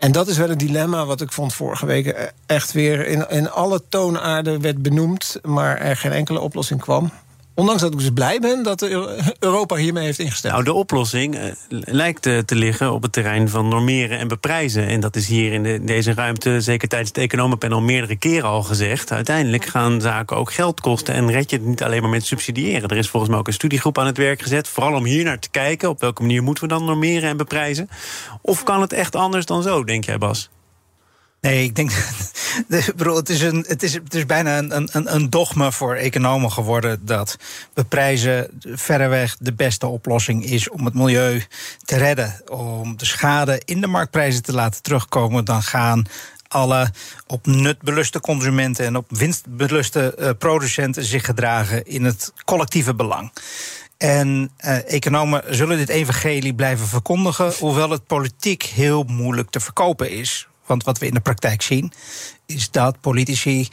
En 0.00 0.12
dat 0.12 0.28
is 0.28 0.36
wel 0.36 0.50
een 0.50 0.58
dilemma 0.58 1.04
wat 1.04 1.20
ik 1.20 1.32
vond 1.32 1.54
vorige 1.54 1.86
week 1.86 2.06
eh, 2.06 2.24
echt 2.46 2.72
weer 2.72 3.06
in, 3.06 3.28
in 3.28 3.50
alle 3.50 3.82
toonaarden 3.88 4.60
werd 4.60 4.82
benoemd, 4.82 5.38
maar 5.42 5.78
er 5.78 5.96
geen 5.96 6.12
enkele 6.12 6.40
oplossing 6.40 6.80
kwam. 6.80 7.10
Ondanks 7.54 7.82
dat 7.82 7.92
ik 7.92 7.98
dus 7.98 8.10
blij 8.10 8.38
ben 8.38 8.62
dat 8.62 8.82
Europa 9.38 9.76
hiermee 9.76 10.04
heeft 10.04 10.18
ingestemd. 10.18 10.52
Nou, 10.52 10.64
de 10.64 10.72
oplossing 10.72 11.34
uh, 11.34 11.42
lijkt 11.68 12.26
uh, 12.26 12.38
te 12.38 12.54
liggen 12.54 12.92
op 12.92 13.02
het 13.02 13.12
terrein 13.12 13.48
van 13.48 13.68
normeren 13.68 14.18
en 14.18 14.28
beprijzen. 14.28 14.86
En 14.86 15.00
dat 15.00 15.16
is 15.16 15.26
hier 15.26 15.52
in 15.52 15.62
de, 15.62 15.84
deze 15.84 16.14
ruimte, 16.14 16.60
zeker 16.60 16.88
tijdens 16.88 17.10
het 17.10 17.18
economenpanel, 17.18 17.80
meerdere 17.80 18.16
keren 18.16 18.48
al 18.48 18.62
gezegd. 18.62 19.12
Uiteindelijk 19.12 19.64
gaan 19.64 20.00
zaken 20.00 20.36
ook 20.36 20.52
geld 20.52 20.80
kosten 20.80 21.14
en 21.14 21.30
red 21.30 21.50
je 21.50 21.56
het 21.56 21.66
niet 21.66 21.82
alleen 21.82 22.00
maar 22.00 22.10
met 22.10 22.26
subsidiëren. 22.26 22.88
Er 22.88 22.96
is 22.96 23.08
volgens 23.08 23.30
mij 23.30 23.40
ook 23.40 23.46
een 23.46 23.52
studiegroep 23.52 23.98
aan 23.98 24.06
het 24.06 24.16
werk 24.16 24.42
gezet, 24.42 24.68
vooral 24.68 24.94
om 24.94 25.04
hier 25.04 25.24
naar 25.24 25.38
te 25.38 25.50
kijken. 25.50 25.88
Op 25.88 26.00
welke 26.00 26.22
manier 26.22 26.42
moeten 26.42 26.64
we 26.64 26.70
dan 26.70 26.84
normeren 26.84 27.28
en 27.28 27.36
beprijzen? 27.36 27.88
Of 28.42 28.62
kan 28.62 28.80
het 28.80 28.92
echt 28.92 29.14
anders 29.14 29.46
dan 29.46 29.62
zo, 29.62 29.84
denk 29.84 30.04
jij, 30.04 30.18
Bas? 30.18 30.50
Nee, 31.40 31.64
ik 31.64 31.74
denk. 31.74 31.90
het, 32.68 33.28
is 33.28 33.40
een, 33.42 33.64
het, 33.68 33.82
is, 33.82 33.92
het 33.92 34.14
is 34.14 34.26
bijna 34.26 34.58
een, 34.58 34.96
een, 34.96 35.14
een 35.14 35.30
dogma 35.30 35.70
voor 35.70 35.94
economen 35.94 36.52
geworden 36.52 37.06
dat 37.06 37.36
beprijzen 37.74 38.60
verreweg 38.62 39.36
de 39.38 39.52
beste 39.52 39.86
oplossing 39.86 40.44
is 40.44 40.68
om 40.68 40.84
het 40.84 40.94
milieu 40.94 41.42
te 41.84 41.96
redden. 41.96 42.42
Om 42.50 42.96
de 42.96 43.04
schade 43.04 43.62
in 43.64 43.80
de 43.80 43.86
marktprijzen 43.86 44.42
te 44.42 44.52
laten 44.52 44.82
terugkomen. 44.82 45.44
Dan 45.44 45.62
gaan 45.62 46.06
alle 46.48 46.92
op 47.26 47.46
nut 47.46 47.82
beluste 47.82 48.20
consumenten 48.20 48.86
en 48.86 48.96
op 48.96 49.06
winstbeluste 49.08 50.16
uh, 50.18 50.30
producenten 50.38 51.04
zich 51.04 51.24
gedragen 51.24 51.84
in 51.84 52.04
het 52.04 52.32
collectieve 52.44 52.94
belang. 52.94 53.32
En 53.96 54.50
uh, 54.64 54.92
economen 54.92 55.42
zullen 55.48 55.76
dit 55.76 55.88
evangelie 55.88 56.54
blijven 56.54 56.86
verkondigen, 56.86 57.52
hoewel 57.58 57.90
het 57.90 58.06
politiek 58.06 58.62
heel 58.62 59.02
moeilijk 59.02 59.50
te 59.50 59.60
verkopen 59.60 60.10
is. 60.10 60.48
Want 60.70 60.84
wat 60.84 60.98
we 60.98 61.06
in 61.06 61.14
de 61.14 61.20
praktijk 61.20 61.62
zien, 61.62 61.92
is 62.46 62.70
dat 62.70 63.00
politici 63.00 63.68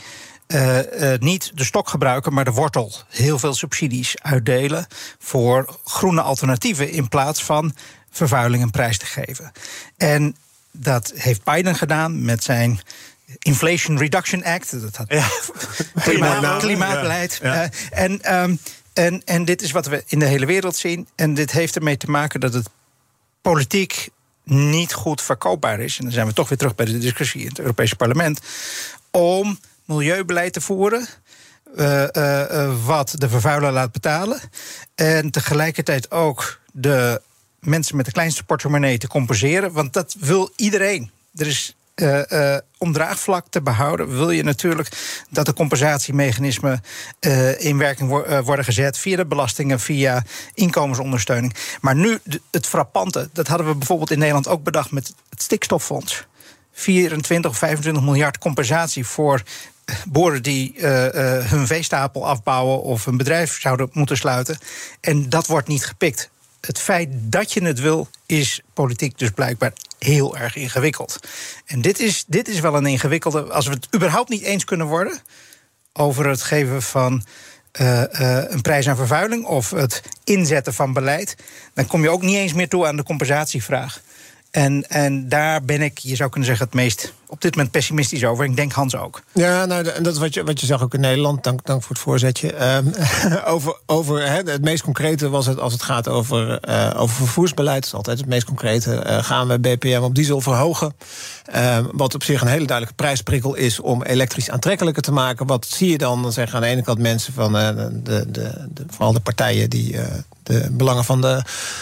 uh, 0.47 0.77
uh, 0.77 1.17
niet 1.19 1.51
de 1.53 1.63
stok 1.63 1.89
gebruiken, 1.89 2.33
maar 2.33 2.45
de 2.45 2.51
wortel. 2.51 2.91
Heel 3.09 3.39
veel 3.39 3.53
subsidies 3.53 4.15
uitdelen 4.21 4.87
voor 5.19 5.79
groene 5.83 6.21
alternatieven 6.21 6.89
in 6.89 7.09
plaats 7.09 7.43
van 7.43 7.75
vervuiling 8.09 8.63
een 8.63 8.71
prijs 8.71 8.97
te 8.97 9.05
geven. 9.05 9.51
En 9.97 10.35
dat 10.71 11.11
heeft 11.15 11.43
Biden 11.43 11.75
gedaan 11.75 12.25
met 12.25 12.43
zijn 12.43 12.79
Inflation 13.39 13.97
Reduction 13.97 14.43
Act. 14.43 14.81
Dat 14.81 14.95
had 14.95 15.09
ja. 15.09 15.27
klimaat, 16.03 16.61
klimaatbeleid. 16.61 17.39
Ja. 17.41 17.63
Uh, 17.63 17.69
en, 17.91 18.41
um, 18.41 18.59
en, 18.93 19.21
en 19.25 19.45
dit 19.45 19.61
is 19.61 19.71
wat 19.71 19.85
we 19.85 20.03
in 20.07 20.19
de 20.19 20.25
hele 20.25 20.45
wereld 20.45 20.75
zien. 20.75 21.07
En 21.15 21.33
dit 21.33 21.51
heeft 21.51 21.75
ermee 21.75 21.97
te 21.97 22.09
maken 22.09 22.39
dat 22.39 22.53
het 22.53 22.69
politiek 23.41 24.09
niet 24.49 24.93
goed 24.93 25.21
verkoopbaar 25.21 25.79
is. 25.79 25.97
En 25.97 26.03
dan 26.03 26.13
zijn 26.13 26.27
we 26.27 26.33
toch 26.33 26.49
weer 26.49 26.57
terug 26.57 26.75
bij 26.75 26.85
de 26.85 26.97
discussie 26.97 27.41
in 27.41 27.47
het 27.47 27.59
Europese 27.59 27.95
parlement. 27.95 28.39
Om 29.11 29.59
milieubeleid 29.85 30.53
te 30.53 30.61
voeren. 30.61 31.07
Uh, 31.77 32.07
uh, 32.13 32.85
wat 32.85 33.13
de 33.15 33.29
vervuiler 33.29 33.71
laat 33.71 33.91
betalen. 33.91 34.39
En 34.95 35.31
tegelijkertijd 35.31 36.11
ook 36.11 36.59
de 36.71 37.21
mensen 37.59 37.95
met 37.95 38.05
de 38.05 38.11
kleinste 38.11 38.43
portemonnee 38.43 38.97
te 38.97 39.07
compenseren. 39.07 39.71
Want 39.71 39.93
dat 39.93 40.15
wil 40.19 40.51
iedereen. 40.55 41.11
Er 41.35 41.47
is 41.47 41.75
uh, 42.01 42.57
om 42.77 42.93
draagvlak 42.93 43.45
te 43.49 43.61
behouden, 43.61 44.17
wil 44.17 44.29
je 44.29 44.43
natuurlijk 44.43 44.89
dat 45.29 45.45
de 45.45 45.53
compensatiemechanismen 45.53 46.83
uh, 47.19 47.61
in 47.65 47.77
werking 47.77 48.09
wo 48.09 48.41
worden 48.41 48.65
gezet 48.65 48.97
via 48.97 49.15
de 49.15 49.25
belastingen, 49.25 49.79
via 49.79 50.23
inkomensondersteuning. 50.53 51.55
Maar 51.81 51.95
nu 51.95 52.19
het 52.51 52.67
frappante, 52.67 53.29
dat 53.33 53.47
hadden 53.47 53.67
we 53.67 53.75
bijvoorbeeld 53.75 54.11
in 54.11 54.19
Nederland 54.19 54.47
ook 54.47 54.63
bedacht 54.63 54.91
met 54.91 55.13
het 55.29 55.41
stikstoffonds. 55.41 56.25
24 56.73 57.51
of 57.51 57.57
25 57.57 58.03
miljard 58.03 58.37
compensatie 58.37 59.05
voor 59.05 59.43
boeren 60.07 60.43
die 60.43 60.73
uh, 60.75 60.83
hun 61.49 61.67
veestapel 61.67 62.27
afbouwen 62.27 62.81
of 62.81 63.05
een 63.05 63.17
bedrijf 63.17 63.59
zouden 63.59 63.89
moeten 63.91 64.17
sluiten. 64.17 64.57
En 65.01 65.29
dat 65.29 65.47
wordt 65.47 65.67
niet 65.67 65.85
gepikt. 65.85 66.29
Het 66.61 66.79
feit 66.79 67.09
dat 67.13 67.53
je 67.53 67.63
het 67.63 67.79
wil, 67.79 68.07
is 68.25 68.61
politiek 68.73 69.17
dus 69.17 69.29
blijkbaar 69.29 69.73
heel 69.99 70.37
erg 70.37 70.55
ingewikkeld. 70.55 71.19
En 71.65 71.81
dit 71.81 71.99
is, 71.99 72.23
dit 72.27 72.47
is 72.47 72.59
wel 72.59 72.75
een 72.75 72.85
ingewikkelde. 72.85 73.43
Als 73.43 73.67
we 73.67 73.73
het 73.73 73.87
überhaupt 73.95 74.29
niet 74.29 74.43
eens 74.43 74.63
kunnen 74.63 74.87
worden 74.87 75.19
over 75.93 76.27
het 76.27 76.41
geven 76.41 76.81
van. 76.81 77.23
Uh, 77.81 78.01
uh, 78.01 78.43
een 78.47 78.61
prijs 78.61 78.89
aan 78.89 78.95
vervuiling 78.95 79.45
of 79.45 79.69
het 79.69 80.01
inzetten 80.23 80.73
van 80.73 80.93
beleid, 80.93 81.35
dan 81.73 81.87
kom 81.87 82.01
je 82.01 82.09
ook 82.09 82.21
niet 82.21 82.35
eens 82.35 82.53
meer 82.53 82.69
toe 82.69 82.87
aan 82.87 82.95
de 82.95 83.03
compensatievraag. 83.03 84.01
En, 84.51 84.89
en 84.89 85.29
daar 85.29 85.63
ben 85.63 85.81
ik, 85.81 85.97
je 85.97 86.15
zou 86.15 86.29
kunnen 86.29 86.49
zeggen, 86.49 86.65
het 86.65 86.75
meest 86.75 87.13
op 87.29 87.41
dit 87.41 87.55
moment 87.55 87.71
pessimistisch 87.71 88.25
over. 88.25 88.45
Ik 88.45 88.55
denk 88.55 88.71
Hans 88.71 88.95
ook. 88.95 89.21
Ja, 89.33 89.65
nou, 89.65 89.87
en 89.87 90.03
dat 90.03 90.13
is 90.13 90.19
wat 90.19 90.33
je, 90.33 90.43
wat 90.43 90.59
je 90.59 90.65
zag 90.65 90.83
ook 90.83 90.93
in 90.93 90.99
Nederland. 90.99 91.43
Dank, 91.43 91.65
dank 91.65 91.81
voor 91.81 91.95
het 91.95 92.03
voorzetje. 92.03 92.75
Um, 92.75 92.93
over, 93.53 93.77
over 93.85 94.31
het 94.31 94.61
meest 94.61 94.83
concrete 94.83 95.29
was 95.29 95.45
het 95.45 95.59
als 95.59 95.73
het 95.73 95.81
gaat 95.81 96.07
over, 96.07 96.69
uh, 96.69 96.91
over 96.95 97.15
vervoersbeleid. 97.15 97.81
Dat 97.81 97.85
is 97.85 97.93
altijd 97.93 98.17
het 98.17 98.27
meest 98.27 98.45
concrete. 98.45 99.03
Uh, 99.07 99.23
gaan 99.23 99.47
we 99.47 99.59
BPM 99.59 100.01
op 100.01 100.15
diesel 100.15 100.41
verhogen? 100.41 100.93
Uh, 101.55 101.77
wat 101.91 102.15
op 102.15 102.23
zich 102.23 102.41
een 102.41 102.47
hele 102.47 102.65
duidelijke 102.65 103.03
prijsprikkel 103.03 103.55
is 103.55 103.79
om 103.79 104.03
elektrisch 104.03 104.49
aantrekkelijker 104.49 105.03
te 105.03 105.11
maken. 105.11 105.45
Wat 105.45 105.65
zie 105.65 105.91
je 105.91 105.97
dan? 105.97 106.21
Dan 106.21 106.31
zeggen 106.31 106.55
aan 106.55 106.61
de 106.61 106.67
ene 106.67 106.83
kant 106.83 106.99
mensen 106.99 107.33
van 107.33 107.53
de, 107.53 107.99
de, 108.03 108.31
de, 108.31 108.67
de 108.69 108.85
vooral 108.87 109.13
de 109.13 109.19
partijen 109.19 109.69
die 109.69 109.95
de 110.47 110.67
belangen 110.71 111.03
van 111.03 111.21
de 111.21 111.41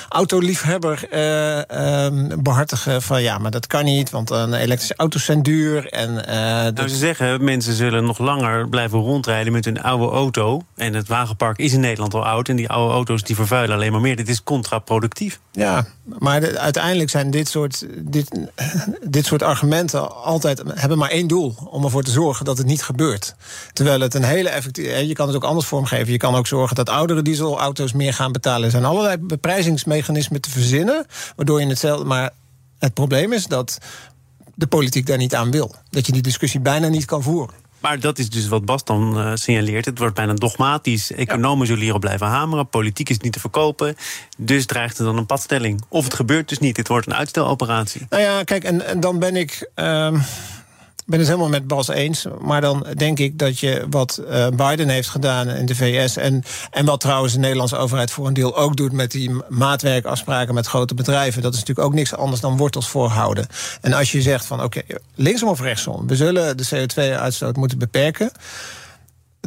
autoliefhebber 0.10 1.08
uh, 1.14 2.06
um, 2.06 2.44
behartigen. 2.44 3.02
Van 3.02 3.22
ja, 3.22 3.38
maar 3.38 3.52
dat 3.52 3.68
kan 3.68 3.84
niet, 3.84 4.10
want 4.10 4.30
een 4.30 4.54
elektrische 4.54 4.96
auto's 4.96 5.26
zijn 5.26 5.44
duur. 5.44 5.90
En, 5.90 6.10
uh, 6.10 6.26
nou, 6.74 6.88
ze 6.88 6.96
zeggen, 6.96 7.44
mensen 7.44 7.74
zullen 7.74 8.06
nog 8.06 8.18
langer 8.18 8.70
blijven 8.70 9.00
rondrijden 9.00 9.54
met 9.54 9.66
hun 9.66 9.82
oude 9.82 10.16
auto. 10.16 10.62
En 10.76 10.94
het 10.94 11.08
wagenpark 11.08 11.58
is 11.58 11.74
in 11.74 11.80
Nederland 11.80 12.14
al 12.14 12.26
oud. 12.26 12.50
En 12.50 12.56
die 12.56 12.70
oude 12.70 12.94
auto's 12.94 13.24
die 13.24 13.36
vervuilen 13.36 13.76
alleen 13.76 13.92
maar 13.92 14.02
meer. 14.02 14.16
Dit 14.16 14.30
is 14.30 14.44
contraproductief. 14.44 15.40
Ja, 15.52 15.86
maar 16.20 16.40
de, 16.40 16.60
uiteindelijk 16.60 17.10
zijn 17.10 17.32
dit 17.32 17.50
soort, 17.50 17.86
dit, 17.98 18.50
dit 19.02 19.26
soort 19.26 19.44
argumenten 19.44 20.24
altijd 20.24 20.64
hebben 20.74 20.98
maar 20.98 21.10
één 21.10 21.28
doel: 21.28 21.56
om 21.70 21.84
ervoor 21.84 22.04
te 22.04 22.12
zorgen 22.12 22.46
dat 22.46 22.58
het 22.58 22.68
niet 22.68 22.84
gebeurt. 22.84 23.36
Terwijl 23.74 24.00
het 24.00 24.14
een 24.14 24.24
hele 24.24 24.50
effectief. 24.50 25.00
Je 25.00 25.14
kan 25.14 25.28
het 25.28 25.36
ook 25.36 25.44
anders 25.44 25.68
vormgeven. 25.68 26.12
Je 26.12 26.18
kan 26.18 26.36
ook 26.36 26.48
zorgen 26.48 26.76
dat 26.76 26.90
oudere 26.90 27.22
dieselauto's 27.22 27.94
meer 27.94 28.14
gaan 28.14 28.32
betalen. 28.56 28.66
Er 28.66 28.72
zijn 28.72 28.86
allerlei 28.86 29.18
beprijzingsmechanismen 29.18 30.42
te 30.42 30.50
verzinnen, 30.50 31.06
waardoor 31.36 31.62
je 31.62 31.68
hetzelfde. 31.68 32.06
Maar 32.06 32.30
het 32.80 32.94
probleem 32.94 33.34
is 33.34 33.46
dat 33.48 33.78
de 34.56 34.68
politiek 34.68 35.06
daar 35.06 35.18
niet 35.18 35.36
aan 35.36 35.52
wil. 35.52 35.76
Dat 35.90 36.06
je 36.06 36.12
die 36.12 36.22
discussie 36.22 36.60
bijna 36.60 36.88
niet 36.88 37.06
kan 37.06 37.24
voeren. 37.24 37.64
Maar 37.80 38.00
dat 38.00 38.20
is 38.20 38.30
dus 38.30 38.48
wat 38.48 38.66
Bas 38.66 38.84
dan 38.84 39.20
uh, 39.20 39.32
signaleert. 39.36 39.86
Het 39.86 40.00
wordt 40.00 40.16
bijna 40.16 40.34
dogmatisch. 40.34 41.12
Economen 41.12 41.68
zullen 41.68 41.82
hierop 41.82 42.02
blijven 42.02 42.28
hameren. 42.28 42.68
Politiek 42.68 43.10
is 43.10 43.20
niet 43.20 43.34
te 43.34 43.40
verkopen. 43.40 43.96
Dus 44.38 44.66
dreigt 44.66 44.98
er 44.98 45.06
dan 45.06 45.18
een 45.18 45.26
padstelling. 45.26 45.84
Of 45.90 46.04
het 46.04 46.14
gebeurt 46.14 46.50
dus 46.50 46.60
niet. 46.60 46.78
Het 46.78 46.88
wordt 46.88 47.08
een 47.08 47.14
uitsteloperatie. 47.14 48.06
Nou 48.10 48.24
ja, 48.24 48.44
kijk, 48.44 48.64
en, 48.64 48.86
en 48.86 49.00
dan 49.00 49.20
ben 49.20 49.36
ik. 49.36 49.70
Uh, 49.76 50.20
ben 51.06 51.20
het 51.20 51.28
helemaal 51.28 51.50
met 51.50 51.68
Bas 51.68 51.88
eens. 51.88 52.26
Maar 52.40 52.62
dan 52.62 52.86
denk 52.96 53.20
ik 53.20 53.40
dat 53.40 53.60
je 53.60 53.86
wat 53.90 54.22
uh, 54.30 54.48
Biden 54.48 54.90
heeft 54.90 55.10
gedaan 55.10 55.50
in 55.50 55.66
de 55.66 55.76
VS. 55.76 56.18
En, 56.18 56.44
en 56.72 56.86
wat 56.86 57.00
trouwens 57.00 57.34
de 57.34 57.40
Nederlandse 57.40 57.78
overheid 57.78 58.12
voor 58.12 58.28
een 58.28 58.34
deel 58.34 58.58
ook 58.58 58.78
doet 58.78 58.92
met 58.92 59.12
die 59.12 59.32
maatwerkafspraken 59.50 60.54
met 60.54 60.68
grote 60.68 60.94
bedrijven. 60.94 61.42
Dat 61.42 61.54
is 61.54 61.60
natuurlijk 61.60 61.88
ook 61.88 61.94
niks 61.94 62.16
anders 62.16 62.42
dan 62.42 62.58
wortels 62.58 62.90
voorhouden. 62.90 63.48
En 63.82 63.94
als 63.94 64.12
je 64.12 64.22
zegt 64.22 64.46
van 64.46 64.64
oké, 64.64 64.82
linksom 65.16 65.50
of 65.50 65.62
rechtsom, 65.62 66.08
we 66.08 66.16
zullen 66.16 66.58
de 66.58 66.68
CO2-uitstoot 66.76 67.56
moeten 67.56 67.78
beperken 67.78 68.32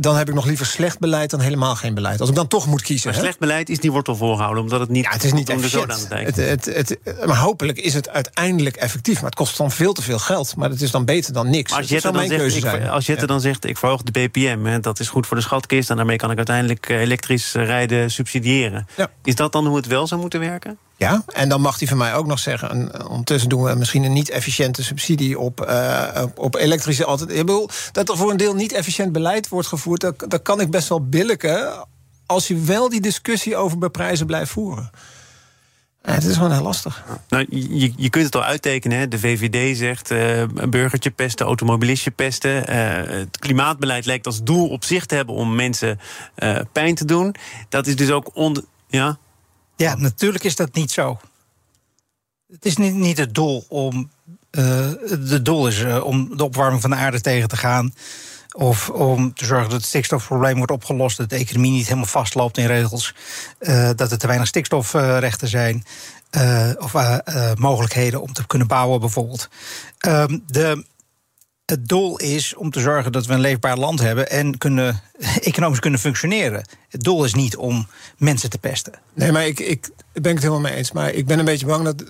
dan 0.00 0.16
heb 0.16 0.28
ik 0.28 0.34
nog 0.34 0.44
liever 0.44 0.66
slecht 0.66 0.98
beleid 0.98 1.30
dan 1.30 1.40
helemaal 1.40 1.76
geen 1.76 1.94
beleid. 1.94 2.20
Als 2.20 2.28
ik 2.28 2.34
dan 2.34 2.48
toch 2.48 2.66
moet 2.66 2.82
kiezen. 2.82 3.10
Maar 3.10 3.20
slecht 3.20 3.38
beleid 3.38 3.68
is 3.68 3.78
die 3.78 3.92
wortel 3.92 4.16
voorhouden, 4.16 4.62
omdat 4.62 4.80
het 4.80 4.88
niet. 4.88 5.04
Ja, 5.04 5.10
het 5.10 5.24
is 5.24 5.32
niet 5.32 5.48
efficiënt. 5.48 6.08
Het, 6.08 6.36
het, 6.36 6.64
het, 6.64 6.98
maar 7.26 7.36
hopelijk 7.36 7.78
is 7.78 7.94
het 7.94 8.08
uiteindelijk 8.08 8.76
effectief. 8.76 9.14
Maar 9.14 9.30
het 9.30 9.34
kost 9.34 9.56
dan 9.56 9.70
veel 9.70 9.92
te 9.92 10.02
veel 10.02 10.18
geld. 10.18 10.56
Maar 10.56 10.70
het 10.70 10.80
is 10.80 10.90
dan 10.90 11.04
beter 11.04 11.32
dan 11.32 11.50
niks. 11.50 11.72
als 11.72 11.88
Jette 11.88 12.12
dan, 12.12 12.26
zegt, 12.26 12.56
ik, 12.56 12.88
als 12.88 13.06
Jette 13.06 13.26
dan 13.26 13.40
zegt, 13.40 13.64
ik 13.64 13.78
verhoog 13.78 14.02
de 14.02 14.12
BPM, 14.12 14.64
hè, 14.64 14.80
dat 14.80 15.00
is 15.00 15.08
goed 15.08 15.26
voor 15.26 15.36
de 15.36 15.42
schatkist... 15.42 15.90
en 15.90 15.96
daarmee 15.96 16.16
kan 16.16 16.30
ik 16.30 16.36
uiteindelijk 16.36 16.88
eh, 16.88 17.00
elektrisch 17.00 17.52
rijden 17.52 18.10
subsidiëren. 18.10 18.86
Ja. 18.96 19.10
Is 19.24 19.34
dat 19.34 19.52
dan 19.52 19.66
hoe 19.66 19.76
het 19.76 19.86
wel 19.86 20.06
zou 20.06 20.20
moeten 20.20 20.40
werken? 20.40 20.78
Ja, 20.98 21.22
en 21.26 21.48
dan 21.48 21.60
mag 21.60 21.78
hij 21.78 21.88
van 21.88 21.96
mij 21.96 22.14
ook 22.14 22.26
nog 22.26 22.38
zeggen... 22.38 22.70
En 22.70 23.08
ondertussen 23.08 23.48
doen 23.48 23.62
we 23.62 23.74
misschien 23.74 24.04
een 24.04 24.12
niet-efficiënte 24.12 24.82
subsidie 24.82 25.38
op, 25.38 25.66
uh, 25.68 26.24
op, 26.34 26.54
elektrische... 26.54 27.04
Altijd, 27.04 27.30
ik 27.30 27.36
bedoel, 27.36 27.68
dat 27.92 28.08
er 28.08 28.16
voor 28.16 28.30
een 28.30 28.36
deel 28.36 28.54
niet 28.54 28.72
efficiënt 28.72 29.12
beleid 29.12 29.48
wordt 29.48 29.68
gevoerd... 29.68 30.00
dat, 30.00 30.24
dat 30.28 30.42
kan 30.42 30.60
ik 30.60 30.70
best 30.70 30.88
wel 30.88 31.08
billiken... 31.08 31.86
als 32.26 32.48
je 32.48 32.60
wel 32.60 32.88
die 32.88 33.00
discussie 33.00 33.56
over 33.56 33.78
beprijzen 33.78 34.26
blijft 34.26 34.50
voeren. 34.50 34.90
Het 36.02 36.24
is 36.24 36.34
gewoon 36.34 36.52
heel 36.52 36.62
lastig. 36.62 37.04
Nou, 37.28 37.46
je, 37.50 37.92
je 37.96 38.10
kunt 38.10 38.24
het 38.24 38.34
al 38.34 38.44
uittekenen. 38.44 38.98
Hè. 38.98 39.08
De 39.08 39.18
VVD 39.18 39.76
zegt 39.76 40.10
uh, 40.10 40.42
burgertje 40.68 41.10
pesten, 41.10 41.46
automobilistje 41.46 42.10
pesten. 42.10 42.70
Het 43.18 43.38
klimaatbeleid 43.38 44.06
lijkt 44.06 44.26
als 44.26 44.42
doel 44.42 44.68
op 44.68 44.84
zich 44.84 45.06
te 45.06 45.14
hebben 45.14 45.34
om 45.34 45.54
mensen 45.54 46.00
pijn 46.72 46.94
te 46.94 47.04
doen. 47.04 47.34
Dat 47.68 47.86
is 47.86 47.96
dus 47.96 48.10
ook 48.10 48.30
onder. 48.34 48.64
Ja? 48.88 49.18
Ja, 49.78 49.94
natuurlijk 49.96 50.44
is 50.44 50.56
dat 50.56 50.74
niet 50.74 50.90
zo. 50.90 51.20
Het 52.52 52.64
is 52.64 52.76
niet, 52.76 52.94
niet 52.94 53.18
het 53.18 53.34
doel 53.34 53.64
om. 53.68 54.10
Uh, 54.50 54.90
het 55.08 55.44
doel 55.44 55.66
is 55.66 55.80
uh, 55.80 56.04
om 56.04 56.36
de 56.36 56.44
opwarming 56.44 56.80
van 56.80 56.90
de 56.90 56.96
aarde 56.96 57.20
tegen 57.20 57.48
te 57.48 57.56
gaan. 57.56 57.94
Of 58.56 58.90
om 58.90 59.34
te 59.34 59.44
zorgen 59.44 59.70
dat 59.70 59.78
het 59.78 59.88
stikstofprobleem 59.88 60.56
wordt 60.56 60.72
opgelost. 60.72 61.16
Dat 61.16 61.30
de 61.30 61.36
economie 61.36 61.70
niet 61.70 61.84
helemaal 61.84 62.06
vastloopt 62.06 62.58
in 62.58 62.66
regels. 62.66 63.14
Uh, 63.60 63.90
dat 63.96 64.10
er 64.10 64.18
te 64.18 64.26
weinig 64.26 64.48
stikstofrechten 64.48 65.48
zijn. 65.48 65.84
of 66.78 66.92
mogelijkheden 67.54 68.22
om 68.22 68.32
te 68.32 68.46
kunnen 68.46 68.66
bouwen, 68.66 69.00
bijvoorbeeld. 69.00 69.48
Ehm, 69.98 70.38
de 70.46 70.84
het 71.70 71.88
doel 71.88 72.18
is 72.18 72.54
om 72.54 72.70
te 72.70 72.80
zorgen 72.80 73.12
dat 73.12 73.26
we 73.26 73.32
een 73.32 73.40
leefbaar 73.40 73.76
land 73.76 74.00
hebben 74.00 74.30
en 74.30 74.58
kunnen, 74.58 75.02
economisch 75.40 75.78
kunnen 75.78 76.00
functioneren. 76.00 76.64
Het 76.88 77.02
doel 77.02 77.24
is 77.24 77.34
niet 77.34 77.56
om 77.56 77.86
mensen 78.16 78.50
te 78.50 78.58
pesten. 78.58 78.92
Nee, 79.14 79.32
maar 79.32 79.46
ik, 79.46 79.60
ik 79.60 79.90
ben 80.12 80.32
het 80.32 80.42
helemaal 80.42 80.62
mee 80.62 80.74
eens. 80.74 80.92
Maar 80.92 81.12
ik 81.12 81.26
ben 81.26 81.38
een 81.38 81.44
beetje 81.44 81.66
bang 81.66 81.84
dat. 81.84 82.04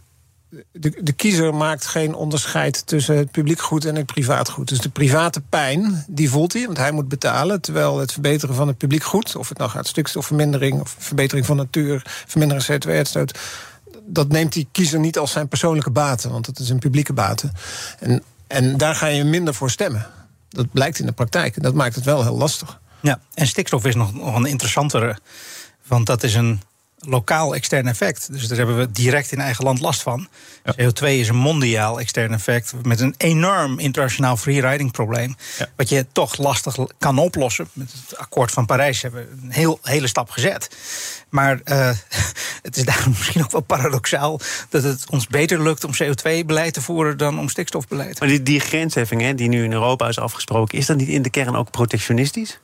De, 0.72 1.00
de 1.02 1.12
kiezer 1.12 1.54
maakt 1.54 1.86
geen 1.86 2.14
onderscheid 2.14 2.86
tussen 2.86 3.16
het 3.16 3.30
publiek 3.30 3.60
goed 3.60 3.84
en 3.84 3.96
het 3.96 4.06
privaat 4.06 4.48
goed. 4.48 4.68
Dus 4.68 4.80
de 4.80 4.88
private 4.88 5.40
pijn, 5.40 6.04
die 6.08 6.30
voelt 6.30 6.52
hij, 6.52 6.66
want 6.66 6.78
hij 6.78 6.92
moet 6.92 7.08
betalen. 7.08 7.60
Terwijl 7.60 7.98
het 7.98 8.12
verbeteren 8.12 8.54
van 8.54 8.68
het 8.68 8.76
publiek 8.76 9.02
goed, 9.02 9.36
of 9.36 9.48
het 9.48 9.58
nou 9.58 9.70
gaat 9.70 9.86
stikstofvermindering 9.86 10.80
of 10.80 10.96
verbetering 10.98 11.46
van 11.46 11.56
natuur, 11.56 12.02
vermindering 12.26 12.66
CO2-uitstoot, 12.66 13.38
dat 14.06 14.28
neemt 14.28 14.52
die 14.52 14.68
kiezer 14.72 15.00
niet 15.00 15.18
als 15.18 15.32
zijn 15.32 15.48
persoonlijke 15.48 15.90
baten, 15.90 16.30
want 16.30 16.46
het 16.46 16.58
is 16.58 16.68
een 16.68 16.78
publieke 16.78 17.12
baten. 17.12 17.52
En 17.98 18.22
en 18.48 18.76
daar 18.76 18.94
ga 18.94 19.06
je 19.06 19.24
minder 19.24 19.54
voor 19.54 19.70
stemmen. 19.70 20.06
Dat 20.48 20.72
blijkt 20.72 20.98
in 20.98 21.06
de 21.06 21.12
praktijk. 21.12 21.56
En 21.56 21.62
dat 21.62 21.74
maakt 21.74 21.94
het 21.94 22.04
wel 22.04 22.22
heel 22.22 22.36
lastig. 22.36 22.80
Ja, 23.00 23.20
en 23.34 23.46
stikstof 23.46 23.84
is 23.84 23.94
nog, 23.94 24.14
nog 24.14 24.34
een 24.34 24.46
interessantere. 24.46 25.18
Want 25.86 26.06
dat 26.06 26.22
is 26.22 26.34
een 26.34 26.60
lokaal 27.00 27.54
extern 27.54 27.88
effect. 27.88 28.32
Dus 28.32 28.48
daar 28.48 28.58
hebben 28.58 28.78
we 28.78 28.90
direct 28.90 29.32
in 29.32 29.40
eigen 29.40 29.64
land 29.64 29.80
last 29.80 30.02
van. 30.02 30.28
CO2 30.70 31.04
is 31.04 31.28
een 31.28 31.36
mondiaal 31.36 32.00
extern 32.00 32.32
effect 32.32 32.72
met 32.82 33.00
een 33.00 33.14
enorm 33.16 33.78
internationaal 33.78 34.36
freeriding 34.36 34.92
probleem. 34.92 35.36
Wat 35.76 35.88
je 35.88 36.06
toch 36.12 36.36
lastig 36.36 36.76
kan 36.98 37.18
oplossen. 37.18 37.68
Met 37.72 37.92
het 37.92 38.18
akkoord 38.18 38.50
van 38.50 38.66
Parijs 38.66 39.02
hebben 39.02 39.28
we 39.28 39.42
een 39.42 39.52
heel, 39.52 39.78
hele 39.82 40.06
stap 40.06 40.30
gezet. 40.30 40.68
Maar 41.28 41.60
uh, 41.64 41.90
het 42.62 42.76
is 42.76 42.84
daarom 42.84 43.14
misschien 43.18 43.44
ook 43.44 43.50
wel 43.50 43.60
paradoxaal 43.60 44.40
dat 44.68 44.82
het 44.82 45.10
ons 45.10 45.26
beter 45.26 45.62
lukt 45.62 45.84
om 45.84 45.92
CO2-beleid 46.02 46.74
te 46.74 46.80
voeren 46.80 47.16
dan 47.16 47.38
om 47.38 47.48
stikstofbeleid. 47.48 48.20
Maar 48.20 48.28
die, 48.28 48.42
die 48.42 48.60
grensheffing 48.60 49.20
hè, 49.20 49.34
die 49.34 49.48
nu 49.48 49.64
in 49.64 49.72
Europa 49.72 50.08
is 50.08 50.18
afgesproken, 50.18 50.78
is 50.78 50.86
dat 50.86 50.96
niet 50.96 51.08
in 51.08 51.22
de 51.22 51.30
kern 51.30 51.56
ook 51.56 51.70
protectionistisch? 51.70 52.58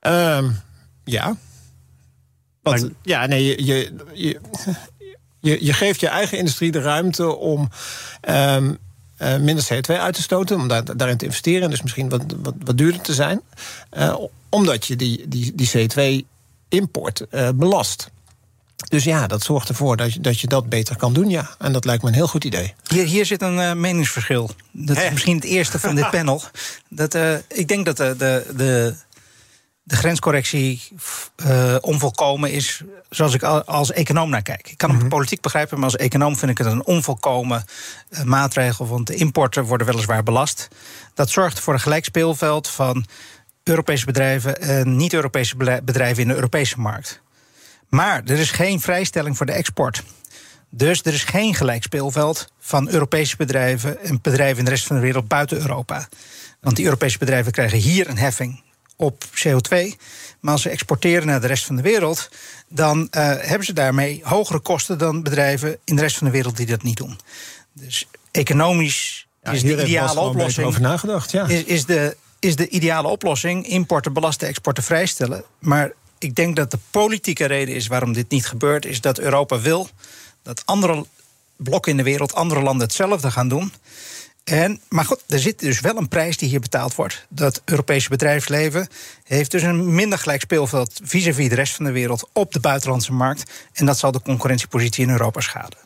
Um, 0.00 0.60
ja. 1.04 1.36
Want, 2.64 2.90
ja, 3.02 3.26
nee, 3.26 3.44
je, 3.44 3.64
je, 3.64 4.40
je, 5.40 5.64
je, 5.64 5.72
geeft 5.72 6.00
je 6.00 6.08
eigen 6.08 6.38
industrie 6.38 6.72
de 6.72 6.80
ruimte 6.80 7.36
om 7.36 7.68
um, 8.28 8.78
uh, 9.18 9.36
minder 9.36 9.64
CO2 9.64 9.94
uit 9.98 10.14
te 10.14 10.22
stoten, 10.22 10.56
om 10.56 10.68
daar, 10.68 10.96
daarin 10.96 11.16
te 11.16 11.24
investeren 11.24 11.62
en 11.62 11.70
dus 11.70 11.82
misschien 11.82 12.08
wat, 12.08 12.22
wat, 12.42 12.54
wat 12.64 12.78
duurder 12.78 13.00
te 13.00 13.14
zijn. 13.14 13.40
Uh, 13.98 14.16
omdat 14.48 14.86
je 14.86 14.96
die, 14.96 15.28
die, 15.28 15.52
die 15.54 15.88
CO2 15.88 16.26
import 16.68 17.26
uh, 17.30 17.48
belast. 17.54 18.12
Dus 18.88 19.04
ja, 19.04 19.26
dat 19.26 19.42
zorgt 19.42 19.68
ervoor 19.68 19.96
dat 19.96 20.12
je, 20.12 20.20
dat 20.20 20.40
je 20.40 20.46
dat 20.46 20.68
beter 20.68 20.96
kan 20.96 21.12
doen, 21.12 21.30
ja. 21.30 21.50
En 21.58 21.72
dat 21.72 21.84
lijkt 21.84 22.02
me 22.02 22.08
een 22.08 22.14
heel 22.14 22.28
goed 22.28 22.44
idee. 22.44 22.74
Hier, 22.86 23.06
hier 23.06 23.26
zit 23.26 23.42
een 23.42 23.58
uh, 23.58 23.72
meningsverschil. 23.72 24.50
Dat 24.72 24.96
is 24.96 25.10
misschien 25.10 25.36
het 25.36 25.44
eerste 25.44 25.78
van 25.78 25.94
dit 25.94 26.10
panel. 26.16 26.42
Dat, 26.88 27.14
uh, 27.14 27.34
ik 27.48 27.68
denk 27.68 27.84
dat 27.84 27.96
de, 27.96 28.14
de, 28.18 28.46
de, 28.56 28.94
de 29.86 29.96
grenscorrectie 29.96 30.82
uh, 31.46 31.76
onvolkomen 31.80 32.52
is, 32.52 32.82
zoals 33.10 33.34
ik 33.34 33.42
als 33.42 33.92
econoom 33.92 34.30
naar 34.30 34.42
kijk. 34.42 34.70
Ik 34.70 34.78
kan 34.78 34.88
hem 34.88 34.96
mm 34.96 35.04
-hmm. 35.04 35.16
politiek 35.16 35.40
begrijpen, 35.40 35.76
maar 35.76 35.84
als 35.84 35.96
econoom 35.96 36.36
vind 36.36 36.50
ik 36.50 36.58
het 36.58 36.66
een 36.66 36.84
onvolkomen 36.84 37.64
maatregel. 38.24 38.86
Want 38.86 39.06
de 39.06 39.14
importen 39.14 39.64
worden 39.64 39.86
weliswaar 39.86 40.22
belast. 40.22 40.68
Dat 41.14 41.30
zorgt 41.30 41.60
voor 41.60 41.72
een 41.72 41.80
gelijk 41.80 42.04
speelveld 42.04 42.68
van 42.68 43.04
Europese 43.62 44.04
bedrijven 44.04 44.60
en 44.60 44.96
niet-Europese 44.96 45.56
bedrijven 45.84 46.22
in 46.22 46.28
de 46.28 46.34
Europese 46.34 46.80
markt. 46.80 47.20
Maar 47.88 48.22
er 48.24 48.38
is 48.38 48.50
geen 48.50 48.80
vrijstelling 48.80 49.36
voor 49.36 49.46
de 49.46 49.52
export. 49.52 50.02
Dus 50.70 51.02
er 51.02 51.12
is 51.12 51.24
geen 51.24 51.54
gelijk 51.54 51.82
speelveld 51.82 52.52
van 52.60 52.88
Europese 52.88 53.36
bedrijven 53.36 54.00
en 54.00 54.18
bedrijven 54.22 54.58
in 54.58 54.64
de 54.64 54.70
rest 54.70 54.86
van 54.86 54.96
de 54.96 55.02
wereld 55.02 55.28
buiten 55.28 55.58
Europa. 55.58 56.08
Want 56.60 56.76
die 56.76 56.84
Europese 56.84 57.18
bedrijven 57.18 57.52
krijgen 57.52 57.78
hier 57.78 58.08
een 58.08 58.18
heffing 58.18 58.63
op 58.96 59.24
CO2. 59.24 59.96
Maar 60.40 60.52
als 60.52 60.62
ze 60.62 60.68
exporteren 60.68 61.26
naar 61.26 61.40
de 61.40 61.46
rest 61.46 61.64
van 61.64 61.76
de 61.76 61.82
wereld, 61.82 62.28
dan 62.68 62.98
uh, 62.98 63.08
hebben 63.38 63.64
ze 63.64 63.72
daarmee 63.72 64.20
hogere 64.22 64.58
kosten 64.58 64.98
dan 64.98 65.22
bedrijven 65.22 65.78
in 65.84 65.96
de 65.96 66.02
rest 66.02 66.16
van 66.16 66.26
de 66.26 66.32
wereld 66.32 66.56
die 66.56 66.66
dat 66.66 66.82
niet 66.82 66.96
doen. 66.96 67.18
Dus 67.72 68.06
economisch 68.30 69.26
ja, 69.42 69.52
is 69.52 69.62
de 69.62 69.82
ideale 69.82 70.20
oplossing. 70.20 70.66
Over 70.66 70.80
nagedacht, 70.80 71.30
ja. 71.30 71.46
is, 71.46 71.64
is, 71.64 71.84
de, 71.84 72.16
is 72.38 72.56
de 72.56 72.68
ideale 72.68 73.08
oplossing 73.08 73.66
importen 73.66 74.12
belasten, 74.12 74.48
exporten 74.48 74.82
vrijstellen. 74.82 75.44
Maar 75.58 75.92
ik 76.18 76.34
denk 76.34 76.56
dat 76.56 76.70
de 76.70 76.78
politieke 76.90 77.44
reden 77.44 77.74
is 77.74 77.86
waarom 77.86 78.12
dit 78.12 78.30
niet 78.30 78.46
gebeurt, 78.46 78.86
is 78.86 79.00
dat 79.00 79.18
Europa 79.18 79.60
wil 79.60 79.88
dat 80.42 80.62
andere 80.64 81.06
blokken 81.56 81.90
in 81.90 81.96
de 81.96 82.02
wereld, 82.02 82.34
andere 82.34 82.62
landen 82.62 82.86
hetzelfde 82.86 83.30
gaan 83.30 83.48
doen. 83.48 83.72
En, 84.44 84.80
maar 84.88 85.04
goed, 85.04 85.24
er 85.28 85.38
zit 85.38 85.58
dus 85.58 85.80
wel 85.80 85.96
een 85.96 86.08
prijs 86.08 86.36
die 86.36 86.48
hier 86.48 86.60
betaald 86.60 86.94
wordt. 86.94 87.26
Dat 87.28 87.62
Europese 87.64 88.08
bedrijfsleven 88.08 88.88
heeft 89.24 89.50
dus 89.50 89.62
een 89.62 89.94
minder 89.94 90.18
gelijk 90.18 90.40
speelveld 90.40 91.00
vis-à-vis 91.04 91.48
de 91.48 91.54
rest 91.54 91.74
van 91.74 91.84
de 91.84 91.92
wereld 91.92 92.28
op 92.32 92.52
de 92.52 92.60
buitenlandse 92.60 93.12
markt. 93.12 93.50
En 93.72 93.86
dat 93.86 93.98
zal 93.98 94.12
de 94.12 94.22
concurrentiepositie 94.22 95.04
in 95.04 95.10
Europa 95.10 95.40
schaden. 95.40 95.83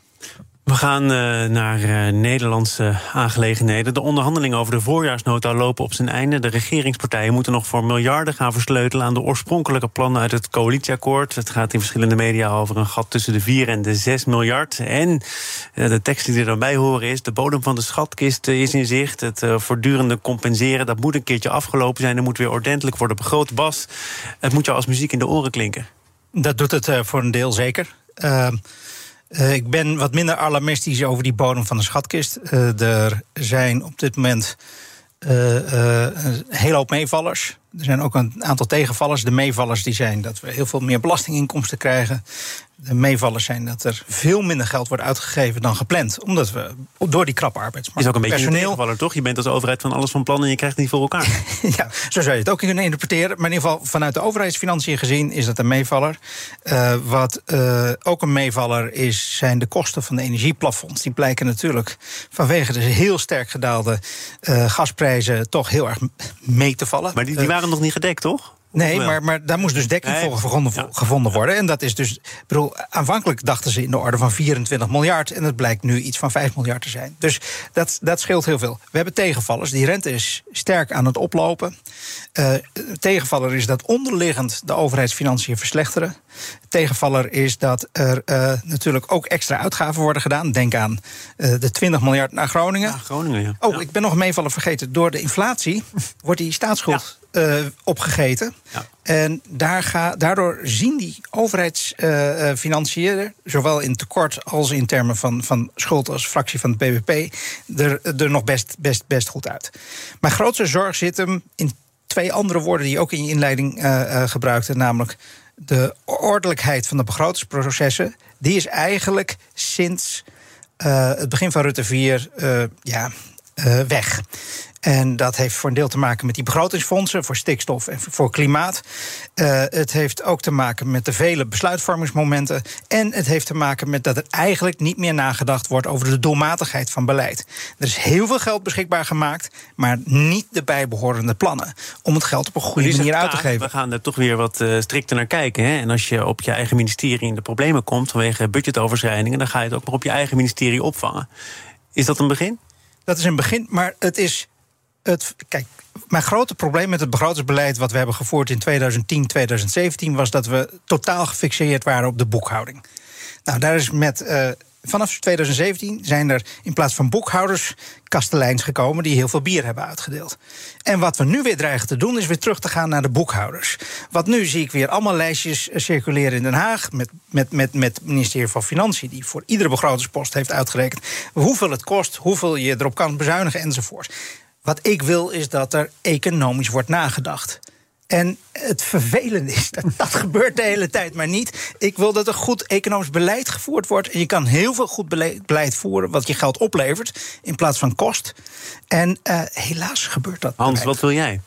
We 0.68 0.74
gaan 0.74 1.02
uh, 1.02 1.44
naar 1.44 1.80
uh, 1.80 2.12
Nederlandse 2.12 3.00
aangelegenheden. 3.12 3.94
De 3.94 4.00
onderhandelingen 4.00 4.58
over 4.58 4.72
de 4.72 4.80
voorjaarsnota 4.80 5.54
lopen 5.54 5.84
op 5.84 5.92
zijn 5.92 6.08
einde. 6.08 6.38
De 6.38 6.48
regeringspartijen 6.48 7.32
moeten 7.32 7.52
nog 7.52 7.66
voor 7.66 7.84
miljarden 7.84 8.34
gaan 8.34 8.52
versleutelen 8.52 9.06
aan 9.06 9.14
de 9.14 9.20
oorspronkelijke 9.20 9.88
plannen 9.88 10.22
uit 10.22 10.30
het 10.30 10.48
coalitieakkoord. 10.48 11.34
Het 11.34 11.50
gaat 11.50 11.72
in 11.72 11.78
verschillende 11.78 12.16
media 12.16 12.48
over 12.48 12.76
een 12.76 12.86
gat 12.86 13.10
tussen 13.10 13.32
de 13.32 13.40
4 13.40 13.68
en 13.68 13.82
de 13.82 13.94
6 13.94 14.24
miljard. 14.24 14.78
En 14.78 15.22
uh, 15.74 15.88
de 15.88 16.02
tekst 16.02 16.26
die 16.26 16.38
er 16.38 16.44
dan 16.44 16.58
bij 16.58 16.76
horen 16.76 17.08
is: 17.08 17.22
de 17.22 17.32
bodem 17.32 17.62
van 17.62 17.74
de 17.74 17.82
schatkist 17.82 18.48
is 18.48 18.74
in 18.74 18.86
zicht. 18.86 19.20
Het 19.20 19.42
voortdurende 19.56 20.20
compenseren, 20.20 20.86
dat 20.86 21.00
moet 21.00 21.14
een 21.14 21.24
keertje 21.24 21.50
afgelopen 21.50 22.02
zijn. 22.02 22.16
Er 22.16 22.22
moet 22.22 22.38
weer 22.38 22.50
ordentelijk 22.50 22.96
worden 22.96 23.16
begroot. 23.16 23.54
Bas, 23.54 23.88
het 24.38 24.52
moet 24.52 24.64
jou 24.64 24.76
als 24.76 24.86
muziek 24.86 25.12
in 25.12 25.18
de 25.18 25.26
oren 25.26 25.50
klinken. 25.50 25.86
Dat 26.32 26.58
doet 26.58 26.70
het 26.70 26.90
voor 27.02 27.20
een 27.20 27.30
deel 27.30 27.52
zeker. 27.52 27.94
Uh, 29.28 29.54
ik 29.54 29.70
ben 29.70 29.96
wat 29.96 30.14
minder 30.14 30.36
alarmistisch 30.36 31.04
over 31.04 31.22
die 31.22 31.32
bodem 31.32 31.66
van 31.66 31.76
de 31.76 31.82
schatkist. 31.82 32.38
Uh, 32.42 32.80
er 32.80 33.22
zijn 33.32 33.84
op 33.84 33.98
dit 33.98 34.16
moment 34.16 34.56
uh, 35.18 35.54
een 36.24 36.44
hele 36.48 36.76
hoop 36.76 36.90
meevallers. 36.90 37.58
Er 37.78 37.84
zijn 37.84 38.02
ook 38.02 38.14
een 38.14 38.44
aantal 38.44 38.66
tegenvallers. 38.66 39.24
De 39.24 39.30
meevallers 39.30 39.82
die 39.82 39.94
zijn 39.94 40.20
dat 40.20 40.40
we 40.40 40.50
heel 40.50 40.66
veel 40.66 40.80
meer 40.80 41.00
belastinginkomsten 41.00 41.78
krijgen 41.78 42.24
de 42.80 42.94
meevallers 42.94 43.44
zijn 43.44 43.64
dat 43.64 43.84
er 43.84 44.02
veel 44.06 44.42
minder 44.42 44.66
geld 44.66 44.88
wordt 44.88 45.02
uitgegeven 45.02 45.62
dan 45.62 45.76
gepland. 45.76 46.22
Omdat 46.22 46.50
we 46.50 46.70
door 46.98 47.24
die 47.24 47.34
krappe 47.34 47.58
arbeidsmarkt. 47.58 48.00
Is 48.00 48.08
ook 48.08 48.14
een 48.14 48.30
beetje 48.30 48.36
personeel... 48.36 48.88
een 48.88 48.96
toch? 48.96 49.14
Je 49.14 49.22
bent 49.22 49.36
als 49.36 49.46
overheid 49.46 49.80
van 49.80 49.92
alles 49.92 50.10
van 50.10 50.22
plan 50.22 50.42
en 50.42 50.50
je 50.50 50.56
krijgt 50.56 50.76
het 50.76 50.84
niet 50.84 50.92
voor 50.92 51.00
elkaar. 51.00 51.28
ja, 51.76 51.88
zo 52.08 52.20
zou 52.20 52.32
je 52.32 52.40
het 52.40 52.48
ook 52.48 52.58
kunnen 52.58 52.84
interpreteren. 52.84 53.36
Maar 53.36 53.50
in 53.50 53.56
ieder 53.56 53.68
geval 53.68 53.86
vanuit 53.86 54.14
de 54.14 54.20
overheidsfinanciën 54.20 54.98
gezien 54.98 55.32
is 55.32 55.46
dat 55.46 55.58
een 55.58 55.68
meevaller. 55.68 56.18
Uh, 56.64 56.94
wat 57.04 57.42
uh, 57.46 57.90
ook 58.02 58.22
een 58.22 58.32
meevaller 58.32 58.92
is, 58.92 59.36
zijn 59.36 59.58
de 59.58 59.66
kosten 59.66 60.02
van 60.02 60.16
de 60.16 60.22
energieplafonds. 60.22 61.02
Die 61.02 61.12
blijken 61.12 61.46
natuurlijk 61.46 61.96
vanwege 62.30 62.72
de 62.72 62.80
heel 62.80 63.18
sterk 63.18 63.50
gedaalde 63.50 63.98
uh, 64.42 64.70
gasprijzen 64.70 65.50
toch 65.50 65.68
heel 65.68 65.88
erg 65.88 65.98
mee 66.40 66.74
te 66.74 66.86
vallen. 66.86 67.12
Maar 67.14 67.24
die, 67.24 67.36
die 67.36 67.46
waren 67.46 67.68
nog 67.68 67.80
niet 67.80 67.92
gedekt, 67.92 68.20
toch? 68.20 68.56
Nee, 68.70 69.00
maar, 69.00 69.22
maar 69.22 69.46
daar 69.46 69.58
moest 69.58 69.74
dus 69.74 69.88
dekking 69.88 70.16
voor 70.16 70.38
gevonden, 70.38 70.72
ja. 70.74 70.88
gevonden 70.90 71.32
worden. 71.32 71.56
En 71.56 71.66
dat 71.66 71.82
is 71.82 71.94
dus. 71.94 72.18
bedoel, 72.46 72.76
aanvankelijk 72.88 73.44
dachten 73.44 73.70
ze 73.70 73.82
in 73.82 73.90
de 73.90 73.98
orde 73.98 74.16
van 74.16 74.30
24 74.30 74.88
miljard. 74.88 75.30
En 75.30 75.42
het 75.42 75.56
blijkt 75.56 75.82
nu 75.82 76.00
iets 76.00 76.18
van 76.18 76.30
5 76.30 76.56
miljard 76.56 76.82
te 76.82 76.88
zijn. 76.88 77.16
Dus 77.18 77.40
dat, 77.72 77.98
dat 78.00 78.20
scheelt 78.20 78.44
heel 78.44 78.58
veel. 78.58 78.78
We 78.90 78.96
hebben 78.96 79.14
tegenvallers. 79.14 79.70
Die 79.70 79.86
rente 79.86 80.10
is 80.10 80.42
sterk 80.52 80.92
aan 80.92 81.04
het 81.04 81.16
oplopen. 81.16 81.76
Uh, 82.32 82.54
tegenvaller 82.98 83.54
is 83.54 83.66
dat 83.66 83.82
onderliggend 83.82 84.62
de 84.64 84.72
overheidsfinanciën 84.72 85.56
verslechteren. 85.56 86.16
Tegenvaller 86.68 87.32
is 87.32 87.58
dat 87.58 87.88
er 87.92 88.22
uh, 88.26 88.52
natuurlijk 88.62 89.12
ook 89.12 89.26
extra 89.26 89.58
uitgaven 89.58 90.02
worden 90.02 90.22
gedaan. 90.22 90.52
Denk 90.52 90.74
aan 90.74 90.98
uh, 91.36 91.54
de 91.60 91.70
20 91.70 92.00
miljard 92.00 92.32
naar 92.32 92.48
Groningen. 92.48 92.90
Ja, 92.90 92.96
Groningen 92.96 93.42
ja. 93.42 93.56
Oh, 93.58 93.80
ik 93.80 93.90
ben 93.90 94.02
nog 94.02 94.12
een 94.12 94.18
meevaller 94.18 94.50
vergeten. 94.50 94.92
Door 94.92 95.10
de 95.10 95.20
inflatie 95.20 95.82
wordt 96.24 96.40
die 96.40 96.52
staatsschuld 96.52 97.17
uh, 97.32 97.64
opgegeten. 97.84 98.54
Ja. 98.70 98.86
En 99.02 99.42
daar 99.48 99.82
ga, 99.82 100.16
daardoor 100.16 100.58
zien 100.62 100.98
die 100.98 101.20
overheidsfinanciën, 101.30 103.18
uh, 103.18 103.28
zowel 103.44 103.80
in 103.80 103.94
tekort 103.94 104.44
als 104.44 104.70
in 104.70 104.86
termen 104.86 105.16
van, 105.16 105.44
van 105.44 105.70
schuld 105.74 106.08
als 106.08 106.26
fractie 106.26 106.60
van 106.60 106.70
het 106.70 106.78
BBP, 106.78 107.34
er, 107.76 108.00
er 108.16 108.30
nog 108.30 108.44
best, 108.44 108.76
best, 108.78 109.04
best 109.06 109.28
goed 109.28 109.48
uit. 109.48 109.70
Mijn 110.20 110.34
grootste 110.34 110.66
zorg 110.66 110.96
zit 110.96 111.16
hem 111.16 111.42
in 111.54 111.72
twee 112.06 112.32
andere 112.32 112.58
woorden 112.58 112.86
die 112.86 112.94
je 112.94 113.00
ook 113.00 113.12
in 113.12 113.24
je 113.24 113.30
inleiding 113.30 113.82
uh, 113.82 114.22
gebruikte, 114.28 114.74
namelijk 114.74 115.16
de 115.54 115.94
ordelijkheid 116.04 116.86
van 116.86 116.96
de 116.96 117.04
begrotingsprocessen. 117.04 118.14
Die 118.38 118.56
is 118.56 118.66
eigenlijk 118.66 119.36
sinds 119.54 120.24
het 120.76 121.28
begin 121.28 121.52
van 121.52 121.62
Rutte 121.62 121.84
4 121.84 122.28
ja, 122.82 123.10
weg. 123.86 124.20
En 124.80 125.16
dat 125.16 125.36
heeft 125.36 125.54
voor 125.54 125.68
een 125.68 125.74
deel 125.74 125.88
te 125.88 125.98
maken 125.98 126.26
met 126.26 126.34
die 126.34 126.44
begrotingsfondsen 126.44 127.24
voor 127.24 127.36
stikstof 127.36 127.86
en 127.86 128.00
voor 128.00 128.30
klimaat. 128.30 128.80
Uh, 129.34 129.62
het 129.68 129.92
heeft 129.92 130.22
ook 130.22 130.40
te 130.40 130.50
maken 130.50 130.90
met 130.90 131.04
de 131.04 131.12
vele 131.12 131.46
besluitvormingsmomenten. 131.46 132.62
En 132.88 133.12
het 133.12 133.26
heeft 133.26 133.46
te 133.46 133.54
maken 133.54 133.90
met 133.90 134.04
dat 134.04 134.16
er 134.16 134.24
eigenlijk 134.30 134.80
niet 134.80 134.96
meer 134.96 135.14
nagedacht 135.14 135.66
wordt 135.66 135.86
over 135.86 136.10
de 136.10 136.18
doelmatigheid 136.18 136.90
van 136.90 137.06
beleid. 137.06 137.46
Er 137.78 137.86
is 137.86 137.96
heel 137.96 138.26
veel 138.26 138.38
geld 138.38 138.62
beschikbaar 138.62 139.04
gemaakt, 139.04 139.48
maar 139.74 139.98
niet 140.04 140.46
de 140.50 140.62
bijbehorende 140.62 141.34
plannen 141.34 141.74
om 142.02 142.14
het 142.14 142.24
geld 142.24 142.48
op 142.48 142.54
een 142.54 142.60
goede 142.60 142.96
manier 142.96 143.14
uit 143.14 143.30
te 143.30 143.36
geven. 143.36 143.60
We 143.60 143.68
gaan 143.68 143.92
er 143.92 144.00
toch 144.00 144.16
weer 144.16 144.36
wat 144.36 144.60
uh, 144.60 144.80
strikter 144.80 145.16
naar 145.16 145.26
kijken. 145.26 145.64
Hè? 145.64 145.80
En 145.80 145.90
als 145.90 146.08
je 146.08 146.26
op 146.26 146.40
je 146.40 146.50
eigen 146.50 146.76
ministerie 146.76 147.28
in 147.28 147.34
de 147.34 147.40
problemen 147.40 147.84
komt 147.84 148.10
vanwege 148.10 148.48
budgetoverschrijdingen, 148.48 149.38
dan 149.38 149.48
ga 149.48 149.58
je 149.58 149.64
het 149.64 149.74
ook 149.74 149.84
nog 149.84 149.94
op 149.94 150.02
je 150.02 150.10
eigen 150.10 150.36
ministerie 150.36 150.82
opvangen. 150.82 151.28
Is 151.92 152.04
dat 152.06 152.18
een 152.18 152.28
begin? 152.28 152.58
Dat 153.04 153.18
is 153.18 153.24
een 153.24 153.36
begin, 153.36 153.66
maar 153.70 153.94
het 153.98 154.18
is 154.18 154.48
het, 155.10 155.34
kijk, 155.48 155.66
mijn 156.08 156.22
grote 156.22 156.54
probleem 156.54 156.88
met 156.88 157.00
het 157.00 157.10
begrotingsbeleid 157.10 157.78
wat 157.78 157.90
we 157.90 157.96
hebben 157.96 158.14
gevoerd 158.14 158.50
in 158.50 158.58
2010, 158.58 159.26
2017 159.26 160.14
was 160.14 160.30
dat 160.30 160.46
we 160.46 160.70
totaal 160.84 161.26
gefixeerd 161.26 161.84
waren 161.84 162.08
op 162.08 162.18
de 162.18 162.26
boekhouding. 162.26 162.84
Nou, 163.44 163.58
daar 163.58 163.74
is 163.74 163.90
met. 163.90 164.22
Uh, 164.22 164.48
vanaf 164.82 165.18
2017 165.18 166.00
zijn 166.02 166.30
er 166.30 166.46
in 166.62 166.72
plaats 166.72 166.94
van 166.94 167.08
boekhouders 167.08 167.74
kasteleins 168.04 168.62
gekomen 168.62 169.02
die 169.02 169.14
heel 169.14 169.28
veel 169.28 169.42
bier 169.42 169.64
hebben 169.64 169.86
uitgedeeld. 169.86 170.38
En 170.82 170.98
wat 170.98 171.16
we 171.16 171.24
nu 171.24 171.42
weer 171.42 171.56
dreigen 171.56 171.86
te 171.86 171.96
doen, 171.96 172.18
is 172.18 172.26
weer 172.26 172.38
terug 172.38 172.58
te 172.58 172.68
gaan 172.68 172.88
naar 172.88 173.02
de 173.02 173.08
boekhouders. 173.08 173.78
Wat 174.10 174.26
nu 174.26 174.44
zie 174.46 174.62
ik 174.62 174.72
weer 174.72 174.88
allemaal 174.88 175.14
lijstjes 175.14 175.68
eh, 175.68 175.80
circuleren 175.80 176.36
in 176.36 176.42
Den 176.42 176.52
Haag 176.52 176.92
met, 176.92 177.10
met, 177.30 177.52
met, 177.52 177.74
met 177.74 177.96
het 177.96 178.06
ministerie 178.06 178.48
van 178.48 178.62
Financiën, 178.62 179.08
die 179.08 179.24
voor 179.24 179.42
iedere 179.46 179.68
begrotingspost 179.68 180.34
heeft 180.34 180.52
uitgerekend 180.52 181.04
hoeveel 181.32 181.70
het 181.70 181.84
kost, 181.84 182.16
hoeveel 182.16 182.56
je 182.56 182.76
erop 182.78 182.94
kan 182.94 183.16
bezuinigen 183.16 183.60
enzovoort. 183.60 184.12
Wat 184.68 184.86
ik 184.86 185.02
wil 185.02 185.28
is 185.28 185.48
dat 185.48 185.74
er 185.74 185.90
economisch 186.00 186.68
wordt 186.68 186.88
nagedacht. 186.88 187.58
En 188.06 188.38
het 188.52 188.82
vervelende 188.82 189.52
is 189.52 189.70
dat 189.70 189.84
dat 189.96 190.14
gebeurt 190.24 190.56
de 190.56 190.62
hele 190.62 190.88
tijd, 190.88 191.14
maar 191.14 191.28
niet. 191.28 191.74
Ik 191.78 191.96
wil 191.96 192.12
dat 192.12 192.26
er 192.26 192.34
goed 192.34 192.66
economisch 192.66 193.10
beleid 193.10 193.48
gevoerd 193.48 193.86
wordt. 193.86 194.10
En 194.10 194.18
je 194.18 194.26
kan 194.26 194.44
heel 194.44 194.74
veel 194.74 194.86
goed 194.86 195.08
beleid 195.46 195.74
voeren, 195.74 196.10
wat 196.10 196.26
je 196.26 196.34
geld 196.34 196.58
oplevert, 196.58 197.38
in 197.42 197.54
plaats 197.54 197.78
van 197.78 197.94
kost. 197.94 198.34
En 198.88 199.18
uh, 199.30 199.42
helaas 199.52 200.06
gebeurt 200.06 200.40
dat. 200.40 200.54
Hans, 200.56 200.84
wat 200.84 201.00
wil 201.00 201.12
jij? 201.12 201.40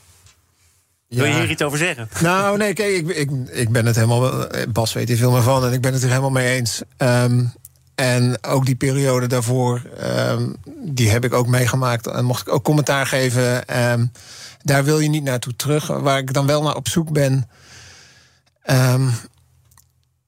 Wil 1.07 1.25
je 1.25 1.33
hier 1.33 1.49
iets 1.49 1.61
over 1.61 1.77
zeggen? 1.77 2.09
Nou, 2.21 2.57
nee, 2.57 2.73
kijk, 2.73 2.95
ik, 2.95 3.07
ik, 3.07 3.31
ik 3.51 3.69
ben 3.69 3.85
het 3.85 3.95
helemaal. 3.95 4.47
Bas 4.69 4.93
weet 4.93 5.07
hier 5.07 5.17
veel 5.17 5.31
meer 5.31 5.41
van 5.41 5.65
en 5.65 5.73
ik 5.73 5.81
ben 5.81 5.93
het 5.93 6.03
er 6.03 6.09
helemaal 6.09 6.29
mee 6.29 6.55
eens. 6.55 6.81
Um, 6.97 7.53
en 8.01 8.43
ook 8.43 8.65
die 8.65 8.75
periode 8.75 9.27
daarvoor, 9.27 9.81
um, 10.29 10.55
die 10.83 11.09
heb 11.09 11.25
ik 11.25 11.33
ook 11.33 11.47
meegemaakt. 11.47 12.07
En 12.07 12.25
mocht 12.25 12.41
ik 12.47 12.53
ook 12.53 12.63
commentaar 12.63 13.05
geven. 13.05 13.77
Um, 13.91 14.11
daar 14.63 14.83
wil 14.83 14.99
je 14.99 15.09
niet 15.09 15.23
naartoe 15.23 15.55
terug. 15.55 15.87
Waar 15.87 16.17
ik 16.17 16.33
dan 16.33 16.45
wel 16.45 16.63
naar 16.63 16.75
op 16.75 16.87
zoek 16.87 17.11
ben. 17.11 17.49
Um, 18.65 19.11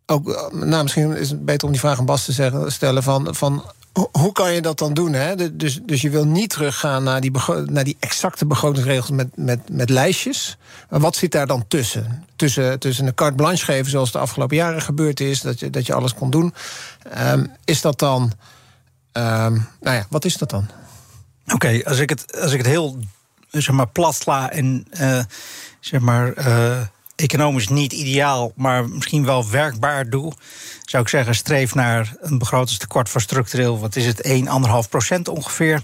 ook, 0.06 0.52
nou, 0.52 0.84
misschien 0.84 1.18
is 1.18 1.30
het 1.30 1.46
beter 1.46 1.66
om 1.66 1.72
die 1.72 1.82
vraag 1.82 2.00
aan 2.00 2.06
Bas 2.06 2.26
te 2.26 2.32
zeggen, 2.32 2.72
stellen 2.72 3.04
van, 3.04 3.36
van 3.36 3.64
hoe 3.94 4.32
kan 4.32 4.54
je 4.54 4.62
dat 4.62 4.78
dan 4.78 4.94
doen? 4.94 5.14
Hè? 5.14 5.56
Dus, 5.56 5.80
dus 5.84 6.02
je 6.02 6.10
wil 6.10 6.26
niet 6.26 6.50
teruggaan 6.50 7.04
naar 7.04 7.22
die, 7.22 7.32
naar 7.66 7.84
die 7.84 7.98
exacte 8.00 8.46
begrotingsregels 8.46 9.10
met, 9.10 9.28
met, 9.36 9.70
met 9.70 9.90
lijstjes. 9.90 10.58
Wat 10.90 11.16
zit 11.16 11.32
daar 11.32 11.48
dan 11.48 11.68
tussen? 11.68 12.26
Tussen, 12.36 12.80
tussen 12.80 13.08
een 13.08 13.14
carte 13.14 13.36
blanche 13.36 13.66
geven, 13.66 13.92
zoals 13.92 14.12
de 14.12 14.18
afgelopen 14.18 14.56
jaren 14.56 14.82
gebeurd 14.82 15.20
is, 15.20 15.42
dat 15.42 15.60
je, 15.60 15.70
dat 15.70 15.86
je 15.86 15.94
alles 15.94 16.14
kon 16.14 16.30
doen. 16.30 16.54
Um, 17.18 17.52
is 17.66 17.82
dat 17.82 18.00
dan. 18.00 18.22
Um, 19.14 19.68
nou 19.82 19.96
ja, 19.98 20.06
wat 20.10 20.26
is 20.26 20.38
dat 20.38 20.50
dan? 20.50 20.70
Oké, 21.54 21.82
als 21.84 22.00
ik 22.00 22.10
het 22.10 22.42
als 22.42 22.52
ik 22.52 22.58
het 22.58 22.68
heel 22.68 23.00
zeg 23.50 23.76
maar, 23.76 23.88
plat 23.88 24.16
sla 24.16 24.52
en 24.52 24.88
uh, 25.00 25.24
zeg 25.80 26.00
maar. 26.00 26.48
Uh, 26.48 26.82
economisch 27.24 27.68
niet 27.68 27.94
ideaal, 27.94 28.52
maar 28.56 28.90
misschien 28.90 29.26
wel 29.26 29.50
werkbaar 29.50 30.10
doe, 30.10 30.34
zou 30.82 31.04
ik 31.04 31.10
zeggen: 31.10 31.36
streef 31.36 31.76
naar 31.76 32.16
een 32.20 32.38
begrotingstekort 32.38 33.10
voor 33.10 33.22
structureel, 33.22 33.80
wat 33.80 33.96
is 33.96 34.06
het, 34.06 34.22
1, 34.22 34.48
1,5 34.86 34.90
procent 34.90 35.28
ongeveer. 35.28 35.82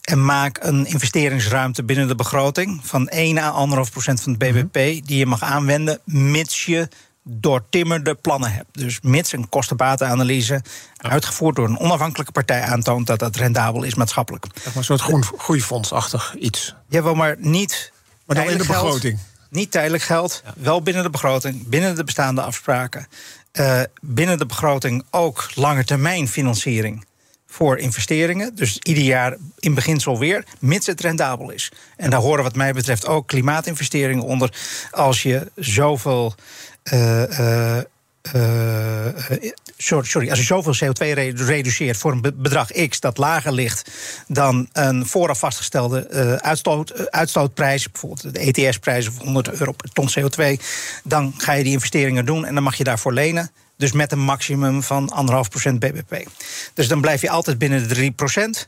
En 0.00 0.24
maak 0.24 0.58
een 0.62 0.86
investeringsruimte 0.86 1.84
binnen 1.84 2.08
de 2.08 2.14
begroting 2.14 2.80
van 2.82 3.08
1 3.08 3.38
à 3.38 3.66
1,5 3.84 3.90
procent 3.90 4.20
van 4.20 4.32
het 4.32 4.40
BBP, 4.40 4.74
mhm. 4.74 5.06
die 5.06 5.18
je 5.18 5.26
mag 5.26 5.42
aanwenden, 5.42 6.00
mits 6.04 6.64
je 6.64 6.88
doortimmerde 7.22 8.14
plannen 8.14 8.52
hebt. 8.52 8.68
Dus 8.72 9.00
mits 9.00 9.32
een 9.32 9.48
kostenbatenanalyse 9.48 10.62
uitgevoerd 10.96 11.56
door 11.56 11.68
een 11.68 11.78
onafhankelijke 11.78 12.32
partij 12.32 12.62
aantoont 12.62 13.06
dat 13.06 13.18
dat 13.18 13.36
rendabel 13.36 13.82
is 13.82 13.94
maatschappelijk. 13.94 14.46
een 14.74 14.84
soort 14.84 15.00
groen, 15.00 15.24
groeifondsachtig 15.24 16.34
iets. 16.38 16.74
Ja, 16.88 17.02
wel 17.02 17.14
maar 17.14 17.36
niet. 17.38 17.92
Maar 18.26 18.36
dan 18.36 18.48
in 18.48 18.58
de 18.58 18.66
begroting. 18.66 19.18
Niet 19.50 19.70
tijdelijk 19.70 20.02
geld, 20.02 20.42
wel 20.56 20.82
binnen 20.82 21.02
de 21.02 21.10
begroting, 21.10 21.66
binnen 21.68 21.94
de 21.94 22.04
bestaande 22.04 22.42
afspraken. 22.42 23.06
Uh, 23.52 23.80
binnen 24.00 24.38
de 24.38 24.46
begroting 24.46 25.04
ook 25.10 25.50
langetermijn 25.54 26.28
financiering 26.28 27.04
voor 27.46 27.78
investeringen. 27.78 28.54
Dus 28.54 28.78
ieder 28.78 29.02
jaar 29.02 29.36
in 29.58 29.74
beginsel 29.74 30.18
weer, 30.18 30.44
mits 30.58 30.86
het 30.86 31.00
rendabel 31.00 31.50
is. 31.50 31.72
En 31.96 32.10
daar 32.10 32.20
horen 32.20 32.42
wat 32.42 32.54
mij 32.54 32.72
betreft 32.72 33.06
ook 33.06 33.26
klimaatinvesteringen 33.26 34.24
onder. 34.24 34.54
Als 34.90 35.22
je 35.22 35.50
zoveel 35.54 36.34
uh, 36.92 37.78
sorry, 39.80 40.30
als 40.30 40.38
je 40.38 40.44
zoveel 40.44 40.74
CO2 40.74 41.34
reduceert 41.34 41.96
voor 41.96 42.12
een 42.12 42.34
bedrag 42.36 42.72
X 42.88 43.00
dat 43.00 43.18
lager 43.18 43.52
ligt 43.52 43.90
dan 44.26 44.68
een 44.72 45.06
vooraf 45.06 45.38
vastgestelde 45.38 46.08
uitstoot, 46.42 47.10
uitstootprijs, 47.10 47.90
bijvoorbeeld 47.90 48.34
de 48.34 48.38
ETS-prijs 48.40 49.08
of 49.08 49.18
100 49.18 49.60
euro 49.60 49.72
per 49.72 49.90
ton 49.92 50.08
CO2, 50.10 50.62
dan 51.04 51.34
ga 51.36 51.52
je 51.52 51.62
die 51.62 51.72
investeringen 51.72 52.26
doen 52.26 52.44
en 52.44 52.54
dan 52.54 52.62
mag 52.62 52.74
je 52.74 52.84
daarvoor 52.84 53.12
lenen. 53.12 53.50
Dus 53.76 53.92
met 53.92 54.12
een 54.12 54.20
maximum 54.20 54.82
van 54.82 55.12
1,5% 55.68 55.72
BBP. 55.72 56.28
Dus 56.74 56.88
dan 56.88 57.00
blijf 57.00 57.20
je 57.20 57.30
altijd 57.30 57.58
binnen 57.58 57.88
de 57.88 58.12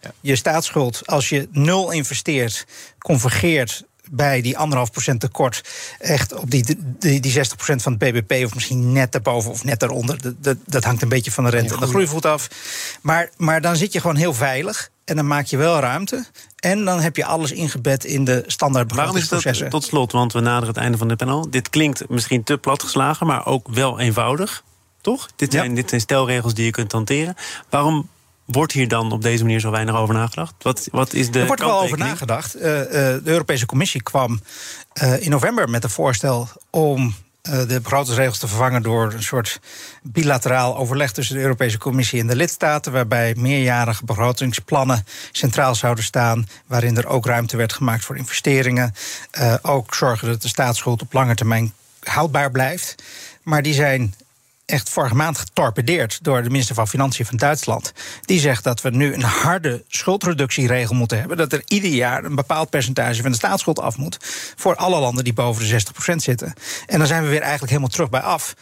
3%. 0.07 0.11
Je 0.21 0.37
staatsschuld, 0.37 1.07
als 1.07 1.29
je 1.29 1.49
nul 1.51 1.91
investeert, 1.91 2.67
convergeert 2.99 3.85
bij 4.15 4.41
die 4.41 4.59
anderhalf 4.59 4.91
procent 4.91 5.21
tekort 5.21 5.63
echt 5.99 6.35
op 6.35 6.51
die, 6.51 6.77
die, 6.99 7.21
die 7.21 7.31
60 7.31 7.57
procent 7.57 7.83
van 7.83 7.97
het 7.99 8.01
BBP, 8.01 8.45
of 8.45 8.55
misschien 8.55 8.93
net 8.93 9.15
erboven 9.15 9.51
of 9.51 9.65
net 9.65 9.81
daaronder. 9.81 10.23
Dat, 10.23 10.35
dat, 10.39 10.57
dat 10.67 10.85
hangt 10.85 11.03
een 11.03 11.09
beetje 11.09 11.31
van 11.31 11.45
de 11.45 11.51
rente 11.51 11.75
en 11.75 11.81
de 11.81 11.87
groeivoet 11.87 12.27
af. 12.27 12.49
Maar, 13.01 13.31
maar 13.37 13.61
dan 13.61 13.77
zit 13.77 13.93
je 13.93 14.01
gewoon 14.01 14.17
heel 14.17 14.35
veilig. 14.35 14.91
En 15.05 15.17
dan 15.17 15.27
maak 15.27 15.47
je 15.47 15.57
wel 15.57 15.79
ruimte. 15.79 16.25
En 16.57 16.85
dan 16.85 17.01
heb 17.01 17.17
je 17.17 17.25
alles 17.25 17.53
ingebed 17.53 18.05
in 18.05 18.25
de 18.25 18.45
standaard 18.47 18.95
Waarom 18.95 19.17
is 19.17 19.29
dat 19.29 19.71
tot 19.71 19.85
slot, 19.85 20.13
want 20.13 20.33
we 20.33 20.41
naderen 20.41 20.69
het 20.69 20.77
einde 20.77 20.99
van 20.99 21.09
dit 21.09 21.17
panel. 21.17 21.51
Dit 21.51 21.71
klinkt 21.71 22.09
misschien 22.09 22.43
te 22.43 22.59
platgeslagen, 22.59 23.27
maar 23.27 23.47
ook 23.47 23.69
wel 23.69 24.01
eenvoudig. 24.01 24.63
Toch? 25.01 25.29
Dit 25.37 25.53
zijn, 25.53 25.75
dit 25.75 25.89
zijn 25.89 26.01
stelregels 26.01 26.55
die 26.55 26.65
je 26.65 26.71
kunt 26.71 26.93
hanteren. 26.93 27.35
Waarom 27.69 28.09
Wordt 28.45 28.73
hier 28.73 28.89
dan 28.89 29.13
op 29.13 29.23
deze 29.23 29.43
manier 29.43 29.61
zo 29.61 29.71
weinig 29.71 29.95
over 29.95 30.15
nagedacht? 30.15 30.55
Wat, 30.63 30.89
wat 30.91 31.13
is 31.13 31.31
de 31.31 31.41
er 31.41 31.47
wordt 31.47 31.63
wel 31.63 31.81
over 31.81 31.99
nagedacht. 31.99 32.57
Uh, 32.57 32.63
uh, 32.63 32.85
de 32.93 33.21
Europese 33.25 33.67
Commissie 33.67 34.03
kwam 34.03 34.41
uh, 35.03 35.21
in 35.21 35.31
november 35.31 35.71
met 35.71 35.85
een 35.85 35.91
voorstel 35.91 36.49
om 36.71 37.15
de 37.43 37.81
begrotingsregels 37.83 38.39
te 38.39 38.49
vervangen 38.49 38.83
door 38.83 39.13
een 39.13 39.23
soort 39.23 39.61
bilateraal 40.03 40.77
overleg 40.77 41.13
tussen 41.13 41.37
de 41.37 41.43
Europese 41.43 41.79
Commissie 41.79 42.21
en 42.21 42.27
de 42.27 42.37
lidstaten, 42.37 42.93
waarbij 42.93 43.35
meerjarige 43.39 44.05
begrotingsplannen 44.05 45.07
centraal 45.33 45.75
zouden 45.75 46.05
staan, 46.05 46.49
waarin 46.67 46.97
er 46.97 47.07
ook 47.07 47.27
ruimte 47.27 47.57
werd 47.57 47.73
gemaakt 47.73 48.05
voor 48.05 48.17
investeringen. 48.17 48.95
ook 49.63 49.95
zorgen 49.95 50.29
dat 50.29 50.43
de 50.43 50.49
staatsschuld 50.49 51.03
op 51.03 51.13
lange 51.13 51.35
termijn 51.35 51.73
houdbaar 52.03 52.51
blijft. 52.51 52.95
Maar 53.43 53.63
die 53.63 53.75
zijn 53.75 54.15
echt 54.67 54.89
vorige 54.89 55.15
maand 55.15 55.39
getorpedeerd 55.39 56.25
door 56.25 56.43
de 56.43 56.51
minister 56.51 56.75
van 56.75 56.89
Financiën 56.89 57.27
van 57.27 57.37
Duitsland. 57.37 57.93
Die 58.21 58.41
zegt 58.41 58.65
dat 58.65 58.81
we 58.81 58.91
nu 58.91 59.15
een 59.15 59.23
harde 59.23 59.85
schuldreductieregel 59.89 60.95
moeten 60.95 61.19
hebben. 61.19 61.37
Dat 61.37 61.53
er 61.53 61.63
ieder 61.67 61.91
jaar 61.91 62.25
een 62.25 62.35
bepaald 62.35 62.71
percentage 62.71 63.23
van 63.23 63.31
de 63.31 63.37
staatsschuld 63.37 63.81
af 63.81 63.97
moet. 63.97 64.19
Voor 64.57 64.77
alle 64.77 65.01
landen 65.01 65.25
die 65.25 65.33
boven 65.33 65.69
de 65.69 65.83
60% 66.13 66.15
zitten. 66.17 66.55
En 66.87 66.99
dan 66.99 67.07
zijn 67.07 67.23
we 67.23 67.29
weer 67.29 67.41
eigenlijk 67.41 67.71
helemaal 67.71 67.93
terug 67.93 68.11
bij 68.11 68.21
af. 68.21 68.55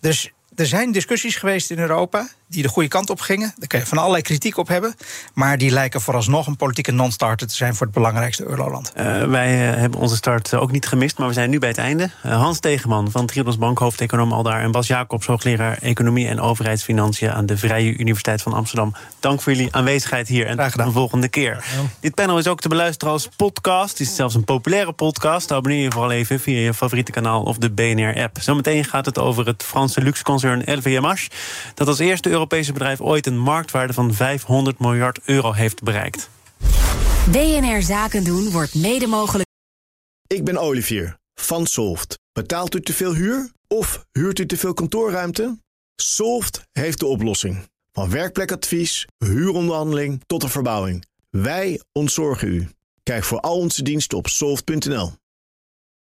Dus 0.00 0.30
er 0.54 0.66
zijn 0.66 0.92
discussies 0.92 1.36
geweest 1.36 1.70
in 1.70 1.78
Europa 1.78 2.28
die 2.48 2.62
de 2.62 2.68
goede 2.68 2.88
kant 2.88 3.10
op 3.10 3.20
gingen. 3.20 3.54
Daar 3.58 3.68
kun 3.68 3.78
je 3.78 3.86
van 3.86 3.98
allerlei 3.98 4.22
kritiek 4.22 4.56
op 4.56 4.68
hebben. 4.68 4.94
Maar 5.34 5.58
die 5.58 5.70
lijken 5.70 6.00
vooralsnog 6.00 6.46
een 6.46 6.56
politieke 6.56 6.92
non-starter 6.92 7.46
te 7.46 7.54
zijn 7.54 7.74
voor 7.74 7.86
het 7.86 7.94
belangrijkste 7.94 8.46
euroland. 8.46 8.92
Uh, 8.96 9.24
wij 9.24 9.70
uh, 9.70 9.76
hebben 9.76 10.00
onze 10.00 10.16
start 10.16 10.54
ook 10.54 10.72
niet 10.72 10.86
gemist, 10.86 11.18
maar 11.18 11.28
we 11.28 11.34
zijn 11.34 11.50
nu 11.50 11.58
bij 11.58 11.68
het 11.68 11.78
einde. 11.78 12.10
Uh, 12.26 12.40
Hans 12.40 12.60
Tegeman 12.60 13.10
van 13.10 13.26
Triodos 13.26 13.58
Bank, 13.58 13.78
hoofdeconoom 13.78 14.32
Aldaar. 14.32 14.62
En 14.62 14.70
Bas 14.70 14.86
Jacobs, 14.86 15.26
hoogleraar 15.26 15.78
Economie 15.80 16.28
en 16.28 16.40
Overheidsfinanciën 16.40 17.32
aan 17.32 17.46
de 17.46 17.56
Vrije 17.56 17.96
Universiteit 17.96 18.42
van 18.42 18.52
Amsterdam. 18.52 18.94
Dank 19.20 19.40
voor 19.40 19.52
jullie 19.52 19.74
aanwezigheid 19.74 20.28
hier 20.28 20.46
en 20.46 20.56
tot 20.56 20.84
de 20.84 20.90
volgende 20.90 21.28
keer. 21.28 21.64
Dit 22.00 22.14
panel 22.14 22.38
is 22.38 22.46
ook 22.46 22.60
te 22.60 22.68
beluisteren 22.68 23.12
als 23.12 23.28
podcast. 23.36 23.98
Het 23.98 24.08
is 24.08 24.14
zelfs 24.14 24.34
een 24.34 24.44
populaire 24.44 24.92
podcast. 24.92 25.52
Abonneer 25.52 25.82
je 25.82 25.90
vooral 25.90 26.10
even 26.10 26.40
via 26.40 26.60
je 26.60 26.74
favoriete 26.74 27.12
kanaal 27.12 27.42
of 27.42 27.58
de 27.58 27.70
BNR-app. 27.70 28.36
Zometeen 28.40 28.84
gaat 28.84 29.06
het 29.06 29.18
over 29.18 29.46
het 29.46 29.62
Franse 29.62 30.00
luxeconcern 30.00 30.62
LVMH. 30.64 31.26
Dat 31.74 31.88
als 31.88 31.98
eerste 31.98 32.28
Europese 32.38 32.72
bedrijf 32.72 33.00
ooit 33.00 33.26
een 33.26 33.38
marktwaarde 33.38 33.92
van 33.92 34.14
500 34.14 34.78
miljard 34.78 35.20
euro 35.24 35.52
heeft 35.52 35.82
bereikt. 35.82 36.30
BNR 37.30 37.82
Zaken 37.82 38.24
doen 38.24 38.50
wordt 38.50 38.74
mede 38.74 39.06
mogelijk. 39.06 39.48
Ik 40.26 40.44
ben 40.44 40.56
Olivier 40.56 41.18
van 41.34 41.66
Solft. 41.66 42.18
Betaalt 42.32 42.74
u 42.74 42.80
te 42.80 42.92
veel 42.92 43.14
huur 43.14 43.52
of 43.68 44.06
huurt 44.12 44.38
u 44.38 44.46
te 44.46 44.56
veel 44.56 44.74
kantoorruimte? 44.74 45.58
Solft 45.96 46.62
heeft 46.72 46.98
de 46.98 47.06
oplossing. 47.06 47.68
Van 47.92 48.10
werkplekadvies, 48.10 49.06
huuronderhandeling 49.18 50.22
tot 50.26 50.40
de 50.40 50.48
verbouwing. 50.48 51.04
Wij 51.30 51.80
ontzorgen 51.92 52.48
u. 52.48 52.68
Kijk 53.02 53.24
voor 53.24 53.40
al 53.40 53.58
onze 53.58 53.82
diensten 53.82 54.18
op 54.18 54.28
soft.nl. 54.28 55.12